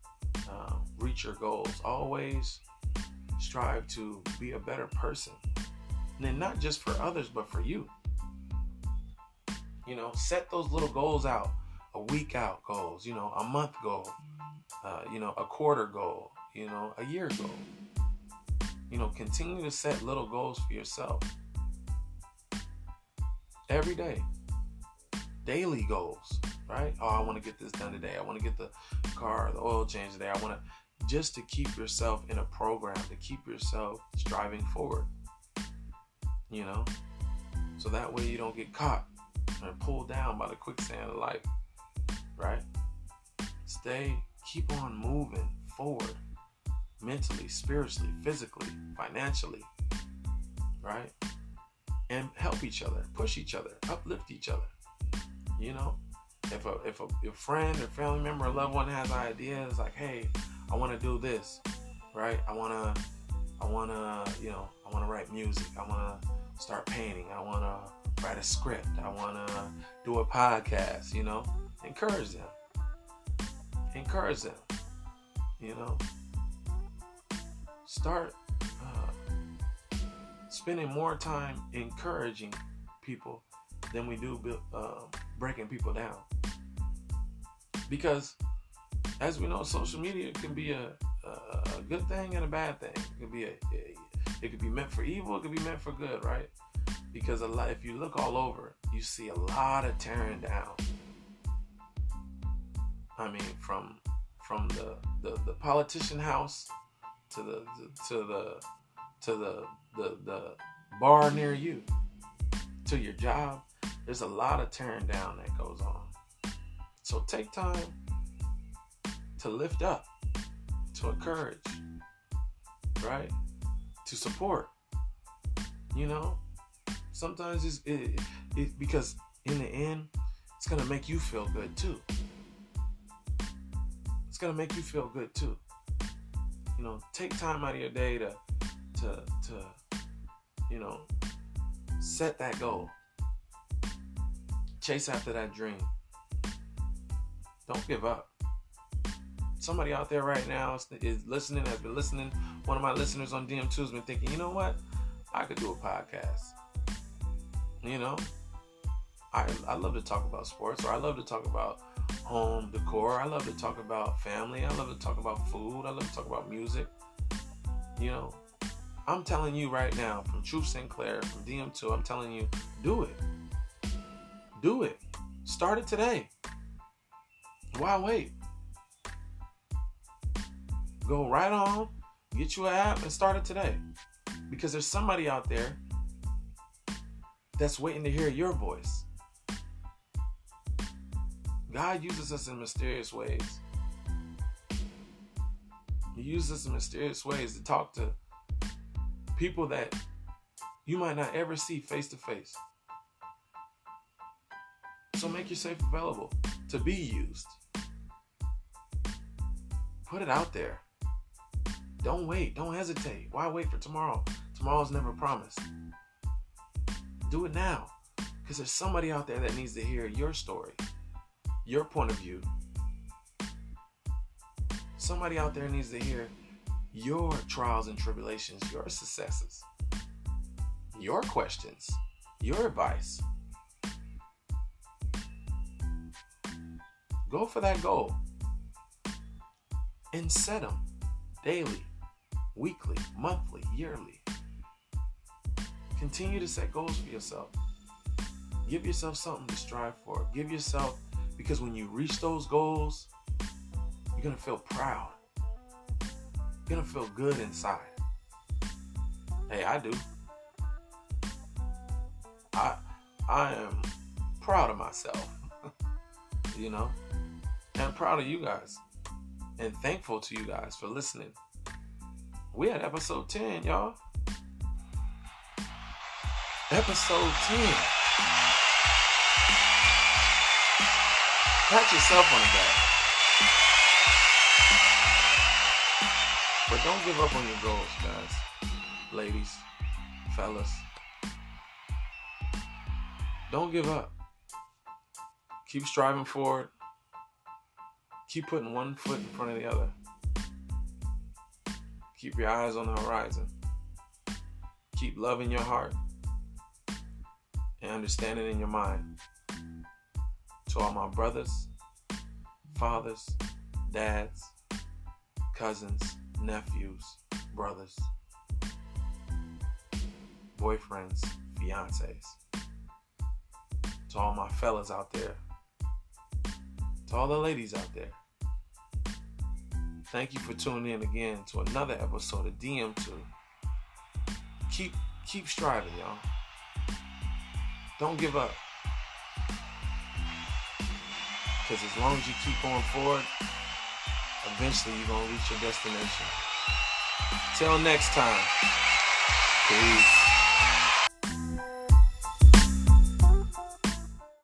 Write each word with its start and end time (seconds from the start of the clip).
uh, 0.50 0.74
reach 0.98 1.24
your 1.24 1.34
goals. 1.34 1.80
Always 1.84 2.60
strive 3.40 3.86
to 3.88 4.22
be 4.38 4.52
a 4.52 4.58
better 4.58 4.86
person. 4.86 5.32
And 6.16 6.24
then 6.24 6.38
not 6.38 6.58
just 6.58 6.82
for 6.82 6.92
others, 7.02 7.28
but 7.28 7.50
for 7.50 7.60
you. 7.60 7.88
You 9.86 9.94
know, 9.96 10.12
set 10.14 10.50
those 10.50 10.70
little 10.70 10.88
goals 10.88 11.26
out. 11.26 11.50
a 11.96 12.12
week 12.12 12.34
out 12.34 12.62
goals, 12.62 13.06
you 13.06 13.14
know, 13.14 13.32
a 13.38 13.44
month 13.44 13.72
goal, 13.82 14.08
uh, 14.84 15.02
you 15.12 15.18
know, 15.18 15.32
a 15.38 15.44
quarter 15.44 15.86
goal, 15.86 16.30
you 16.54 16.66
know, 16.66 16.92
a 16.98 17.04
year 17.04 17.28
goal. 17.38 17.50
You 18.90 18.98
know, 18.98 19.08
continue 19.16 19.64
to 19.64 19.70
set 19.70 20.02
little 20.02 20.26
goals 20.26 20.58
for 20.60 20.74
yourself 20.74 21.22
every 23.68 23.94
day. 23.94 24.22
Daily 25.44 25.86
goals, 25.88 26.40
right? 26.68 26.94
Oh, 27.00 27.08
I 27.08 27.20
want 27.20 27.42
to 27.42 27.42
get 27.42 27.58
this 27.58 27.72
done 27.72 27.92
today. 27.92 28.12
I 28.18 28.22
want 28.22 28.38
to 28.38 28.44
get 28.44 28.58
the 28.58 28.70
car, 29.16 29.50
the 29.52 29.60
oil 29.60 29.86
change 29.86 30.12
today. 30.12 30.28
I 30.28 30.38
want 30.40 30.58
to 30.58 31.06
just 31.06 31.34
to 31.36 31.42
keep 31.42 31.74
yourself 31.76 32.24
in 32.28 32.38
a 32.38 32.44
program, 32.44 32.96
to 33.08 33.16
keep 33.16 33.46
yourself 33.46 34.00
striving 34.16 34.64
forward. 34.74 35.06
You 36.50 36.64
know? 36.64 36.84
So 37.78 37.88
that 37.90 38.12
way 38.12 38.24
you 38.24 38.38
don't 38.38 38.56
get 38.56 38.72
caught 38.72 39.06
or 39.62 39.72
pulled 39.80 40.08
down 40.08 40.38
by 40.38 40.48
the 40.48 40.56
quicksand 40.56 41.10
of 41.10 41.16
life. 41.16 41.42
Right? 42.36 42.62
Stay, 43.66 44.16
keep 44.50 44.72
on 44.80 44.96
moving 44.96 45.48
forward 45.76 46.14
mentally, 47.02 47.48
spiritually, 47.48 48.10
physically, 48.22 48.68
financially. 48.96 49.62
Right? 50.82 51.12
And 52.10 52.28
help 52.36 52.62
each 52.62 52.82
other, 52.82 53.02
push 53.14 53.38
each 53.38 53.54
other, 53.54 53.70
uplift 53.88 54.30
each 54.30 54.48
other. 54.48 54.66
You 55.60 55.74
know? 55.74 55.96
If 56.52 56.64
a 56.64 56.74
if 56.86 57.00
a, 57.00 57.06
if 57.24 57.32
a 57.32 57.36
friend 57.36 57.76
or 57.80 57.88
family 57.88 58.20
member 58.20 58.46
or 58.46 58.50
loved 58.50 58.72
one 58.72 58.88
has 58.88 59.10
ideas 59.10 59.78
like, 59.78 59.94
hey, 59.94 60.28
I 60.70 60.76
want 60.76 60.92
to 60.92 60.98
do 60.98 61.18
this, 61.18 61.60
right? 62.14 62.38
I 62.48 62.52
want 62.52 62.72
to, 62.72 63.02
I 63.60 63.66
want 63.66 63.90
to, 63.90 64.42
you 64.42 64.50
know, 64.50 64.68
I 64.86 64.92
want 64.92 65.04
to 65.04 65.10
write 65.10 65.32
music. 65.32 65.66
I 65.76 65.88
want 65.88 66.22
to 66.22 66.28
start 66.58 66.86
painting. 66.86 67.26
I 67.34 67.40
want 67.40 67.62
to 67.62 68.24
write 68.24 68.38
a 68.38 68.42
script. 68.42 68.88
I 69.02 69.08
want 69.08 69.46
to 69.48 69.64
do 70.04 70.20
a 70.20 70.24
podcast, 70.24 71.14
you 71.14 71.22
know? 71.22 71.44
Encourage 71.84 72.30
them. 72.30 72.46
Encourage 73.94 74.42
them, 74.42 74.54
you 75.60 75.74
know? 75.74 75.96
Start 77.86 78.34
uh, 78.62 79.96
spending 80.50 80.88
more 80.88 81.16
time 81.16 81.62
encouraging 81.72 82.52
people 83.02 83.42
than 83.92 84.06
we 84.06 84.16
do 84.16 84.40
uh, 84.74 85.00
breaking 85.38 85.68
people 85.68 85.92
down. 85.92 86.16
Because 87.88 88.34
as 89.20 89.40
we 89.40 89.46
know, 89.46 89.62
social 89.62 90.00
media 90.00 90.32
can 90.32 90.52
be 90.52 90.72
a, 90.72 90.92
a, 91.24 91.28
a 91.78 91.82
good 91.88 92.06
thing 92.08 92.34
and 92.34 92.44
a 92.44 92.48
bad 92.48 92.80
thing. 92.80 92.90
It 92.94 93.20
can 93.20 93.30
be 93.30 93.44
a, 93.44 93.52
a, 93.72 93.94
it 94.46 94.50
could 94.50 94.60
be 94.60 94.68
meant 94.68 94.92
for 94.92 95.02
evil. 95.02 95.36
It 95.36 95.42
could 95.42 95.50
be 95.50 95.62
meant 95.62 95.80
for 95.80 95.90
good, 95.90 96.24
right? 96.24 96.48
Because 97.12 97.40
a 97.40 97.48
lot, 97.48 97.68
if 97.70 97.84
you 97.84 97.98
look 97.98 98.16
all 98.16 98.36
over, 98.36 98.76
you 98.94 99.02
see 99.02 99.28
a 99.28 99.34
lot 99.34 99.84
of 99.84 99.98
tearing 99.98 100.40
down. 100.40 100.70
I 103.18 103.28
mean, 103.28 103.42
from 103.60 103.96
from 104.46 104.68
the 104.68 104.98
the, 105.22 105.36
the 105.44 105.52
politician 105.54 106.20
house 106.20 106.68
to 107.30 107.42
the, 107.42 107.62
to 108.08 108.14
the 108.24 108.60
to 109.22 109.36
the 109.36 109.64
the 109.96 110.16
the 110.24 110.54
bar 111.00 111.32
near 111.32 111.52
you 111.52 111.82
to 112.84 112.96
your 112.96 113.14
job. 113.14 113.62
There's 114.04 114.20
a 114.20 114.26
lot 114.26 114.60
of 114.60 114.70
tearing 114.70 115.06
down 115.06 115.38
that 115.38 115.58
goes 115.58 115.80
on. 115.80 116.02
So 117.02 117.24
take 117.26 117.50
time 117.50 117.88
to 119.40 119.48
lift 119.48 119.82
up, 119.82 120.06
to 121.00 121.08
encourage, 121.08 121.58
right? 123.04 123.30
To 124.06 124.16
support. 124.16 124.68
You 125.96 126.06
know, 126.06 126.38
sometimes 127.12 127.64
it's 127.64 127.80
it, 127.84 128.20
it, 128.56 128.78
because 128.78 129.16
in 129.46 129.58
the 129.58 129.66
end, 129.66 130.08
it's 130.56 130.68
gonna 130.68 130.84
make 130.84 131.08
you 131.08 131.18
feel 131.18 131.48
good 131.48 131.76
too. 131.76 132.00
It's 134.28 134.38
gonna 134.38 134.52
make 134.52 134.76
you 134.76 134.82
feel 134.82 135.08
good 135.08 135.34
too. 135.34 135.56
You 136.78 136.84
know, 136.84 137.00
take 137.12 137.36
time 137.38 137.64
out 137.64 137.74
of 137.74 137.80
your 137.80 137.90
day 137.90 138.18
to 138.18 138.34
to 139.00 139.22
to 139.48 139.54
you 140.70 140.78
know 140.78 141.00
set 141.98 142.38
that 142.38 142.60
goal. 142.60 142.90
Chase 144.80 145.08
after 145.08 145.32
that 145.32 145.52
dream. 145.54 145.78
Don't 147.66 147.88
give 147.88 148.04
up 148.04 148.28
somebody 149.66 149.92
out 149.92 150.08
there 150.08 150.22
right 150.22 150.46
now 150.48 150.78
is 151.02 151.26
listening, 151.26 151.66
has 151.66 151.78
been 151.80 151.94
listening. 151.94 152.30
One 152.66 152.76
of 152.76 152.82
my 152.84 152.92
listeners 152.92 153.32
on 153.32 153.48
DM2 153.48 153.76
has 153.76 153.90
been 153.90 154.02
thinking, 154.02 154.30
you 154.30 154.38
know 154.38 154.50
what? 154.50 154.76
I 155.34 155.44
could 155.44 155.56
do 155.56 155.72
a 155.72 155.74
podcast. 155.74 156.52
You 157.82 157.98
know, 157.98 158.16
I, 159.34 159.44
I 159.66 159.74
love 159.74 159.94
to 159.94 160.02
talk 160.02 160.24
about 160.24 160.46
sports, 160.46 160.84
or 160.84 160.92
I 160.92 160.96
love 160.96 161.16
to 161.16 161.24
talk 161.24 161.46
about 161.46 161.80
home 162.22 162.70
decor. 162.72 163.20
I 163.20 163.26
love 163.26 163.44
to 163.44 163.56
talk 163.58 163.80
about 163.80 164.20
family. 164.20 164.64
I 164.64 164.72
love 164.76 164.88
to 164.88 165.04
talk 165.04 165.18
about 165.18 165.48
food. 165.50 165.84
I 165.84 165.90
love 165.90 166.08
to 166.08 166.14
talk 166.14 166.26
about 166.26 166.48
music. 166.48 166.86
You 168.00 168.10
know, 168.10 168.34
I'm 169.08 169.24
telling 169.24 169.56
you 169.56 169.68
right 169.68 169.94
now, 169.96 170.22
from 170.30 170.42
Truth 170.42 170.68
Sinclair, 170.68 171.20
from 171.22 171.42
DM2, 171.42 171.92
I'm 171.92 172.04
telling 172.04 172.30
you, 172.30 172.48
do 172.84 173.02
it. 173.02 173.90
Do 174.62 174.84
it. 174.84 174.98
Start 175.42 175.78
it 175.78 175.88
today. 175.88 176.28
Why 177.78 177.98
wait? 177.98 178.32
Go 181.06 181.28
right 181.28 181.52
on, 181.52 181.88
get 182.36 182.56
you 182.56 182.66
an 182.66 182.74
app, 182.74 183.00
and 183.02 183.12
start 183.12 183.36
it 183.36 183.44
today. 183.44 183.76
Because 184.50 184.72
there's 184.72 184.86
somebody 184.86 185.28
out 185.28 185.48
there 185.48 185.76
that's 187.58 187.78
waiting 187.78 188.02
to 188.04 188.10
hear 188.10 188.28
your 188.28 188.52
voice. 188.52 189.04
God 191.72 192.02
uses 192.02 192.32
us 192.32 192.48
in 192.48 192.58
mysterious 192.58 193.12
ways. 193.12 193.60
He 196.16 196.22
uses 196.22 196.50
us 196.50 196.66
in 196.66 196.72
mysterious 196.72 197.24
ways 197.24 197.56
to 197.56 197.62
talk 197.62 197.92
to 197.94 198.10
people 199.36 199.68
that 199.68 199.94
you 200.86 200.98
might 200.98 201.16
not 201.16 201.34
ever 201.36 201.54
see 201.54 201.80
face 201.80 202.08
to 202.08 202.16
face. 202.16 202.54
So 205.16 205.28
make 205.28 205.50
yourself 205.50 205.76
available 205.82 206.32
to 206.70 206.78
be 206.78 206.94
used. 206.94 207.46
Put 210.06 210.22
it 210.22 210.28
out 210.28 210.52
there. 210.52 210.80
Don't 212.06 212.28
wait. 212.28 212.54
Don't 212.54 212.72
hesitate. 212.72 213.26
Why 213.32 213.48
wait 213.48 213.68
for 213.68 213.78
tomorrow? 213.78 214.24
Tomorrow's 214.56 214.92
never 214.92 215.10
promised. 215.10 215.58
Do 217.32 217.46
it 217.46 217.52
now. 217.52 217.88
Because 218.16 218.58
there's 218.58 218.70
somebody 218.70 219.10
out 219.10 219.26
there 219.26 219.40
that 219.40 219.56
needs 219.56 219.74
to 219.74 219.80
hear 219.80 220.06
your 220.06 220.32
story, 220.32 220.70
your 221.64 221.84
point 221.84 222.12
of 222.12 222.18
view. 222.18 222.40
Somebody 224.98 225.36
out 225.36 225.52
there 225.52 225.68
needs 225.68 225.90
to 225.90 225.98
hear 225.98 226.28
your 226.92 227.32
trials 227.48 227.88
and 227.88 227.98
tribulations, 227.98 228.62
your 228.72 228.88
successes, 228.88 229.60
your 231.00 231.22
questions, 231.22 231.90
your 232.40 232.68
advice. 232.68 233.20
Go 237.28 237.46
for 237.46 237.60
that 237.60 237.82
goal 237.82 238.14
and 240.14 240.30
set 240.30 240.62
them 240.62 240.78
daily 241.42 241.82
weekly, 242.56 242.96
monthly, 243.16 243.62
yearly. 243.74 244.20
Continue 245.98 246.40
to 246.40 246.48
set 246.48 246.72
goals 246.72 246.98
for 246.98 247.10
yourself. 247.10 247.50
Give 248.68 248.84
yourself 248.84 249.16
something 249.16 249.46
to 249.46 249.56
strive 249.56 249.94
for. 250.04 250.26
Give 250.34 250.50
yourself, 250.50 250.98
because 251.36 251.60
when 251.60 251.74
you 251.74 251.86
reach 251.86 252.20
those 252.20 252.46
goals, 252.46 253.06
you're 254.12 254.22
going 254.22 254.34
to 254.34 254.42
feel 254.42 254.58
proud. 254.58 255.10
You're 255.38 256.68
going 256.68 256.82
to 256.82 256.88
feel 256.88 257.08
good 257.14 257.38
inside. 257.38 257.78
Hey, 259.50 259.62
I 259.62 259.78
do. 259.78 259.92
I 262.52 262.76
I 263.28 263.54
am 263.54 263.82
proud 264.40 264.70
of 264.70 264.76
myself. 264.76 265.28
you 266.58 266.70
know? 266.70 266.90
And 267.76 267.94
proud 267.94 268.18
of 268.20 268.26
you 268.26 268.40
guys. 268.40 268.78
And 269.58 269.74
thankful 269.78 270.20
to 270.20 270.34
you 270.34 270.44
guys 270.44 270.76
for 270.76 270.88
listening. 270.88 271.32
We 272.56 272.70
at 272.70 272.82
episode 272.82 273.28
10, 273.28 273.64
y'all. 273.64 273.92
Episode 276.70 277.30
10. 277.48 277.58
Pat 281.68 281.92
yourself 281.92 282.32
on 282.32 282.40
the 282.40 282.46
back. 282.56 282.74
But 286.70 286.80
don't 286.82 287.04
give 287.04 287.20
up 287.20 287.36
on 287.36 287.46
your 287.46 287.58
goals, 287.62 287.92
guys. 288.02 288.32
Ladies, 289.12 289.54
fellas. 290.34 290.72
Don't 293.52 293.70
give 293.70 293.86
up. 293.90 294.12
Keep 295.68 295.84
striving 295.84 296.24
forward. 296.24 296.68
Keep 298.30 298.46
putting 298.46 298.72
one 298.72 298.94
foot 298.94 299.18
in 299.18 299.24
front 299.26 299.50
of 299.50 299.58
the 299.58 299.70
other. 299.70 299.92
Keep 302.26 302.38
your 302.38 302.50
eyes 302.50 302.74
on 302.74 302.92
the 302.92 303.00
horizon. 303.02 303.46
Keep 304.96 305.16
love 305.16 305.40
in 305.40 305.48
your 305.48 305.60
heart 305.60 305.94
and 307.80 307.92
understanding 307.92 308.50
in 308.50 308.58
your 308.58 308.66
mind. 308.66 309.20
To 310.70 310.80
all 310.80 310.92
my 310.92 311.06
brothers 311.06 311.68
fathers, 312.74 313.24
dads, 313.92 314.42
cousins, 315.54 316.16
nephews, 316.42 317.04
brothers, 317.54 317.96
boyfriends, 320.58 321.24
fiancés. 321.60 322.24
To 324.08 324.18
all 324.18 324.34
my 324.34 324.48
fellas 324.48 324.90
out 324.90 325.12
there, 325.12 325.36
to 327.06 327.14
all 327.14 327.28
the 327.28 327.38
ladies 327.38 327.72
out 327.72 327.94
there. 327.94 328.10
Thank 330.12 330.34
you 330.34 330.40
for 330.40 330.54
tuning 330.54 330.92
in 330.92 331.02
again 331.02 331.38
to 331.48 331.60
another 331.60 331.94
episode 331.94 332.46
of 332.46 332.56
DM2. 332.60 333.08
Keep 334.70 334.94
keep 335.26 335.48
striving, 335.48 335.92
y'all. 335.98 336.16
Don't 337.98 338.16
give 338.16 338.36
up. 338.36 338.52
Because 341.62 341.82
as 341.82 342.00
long 342.00 342.16
as 342.16 342.28
you 342.28 342.34
keep 342.44 342.54
going 342.62 342.82
forward, 342.94 343.24
eventually 344.54 344.96
you're 344.96 345.08
going 345.08 345.26
to 345.26 345.32
reach 345.32 345.50
your 345.50 345.58
destination. 345.58 346.26
Till 347.58 347.76
next 347.80 348.12
time. 348.12 348.40
Peace. 349.66 350.25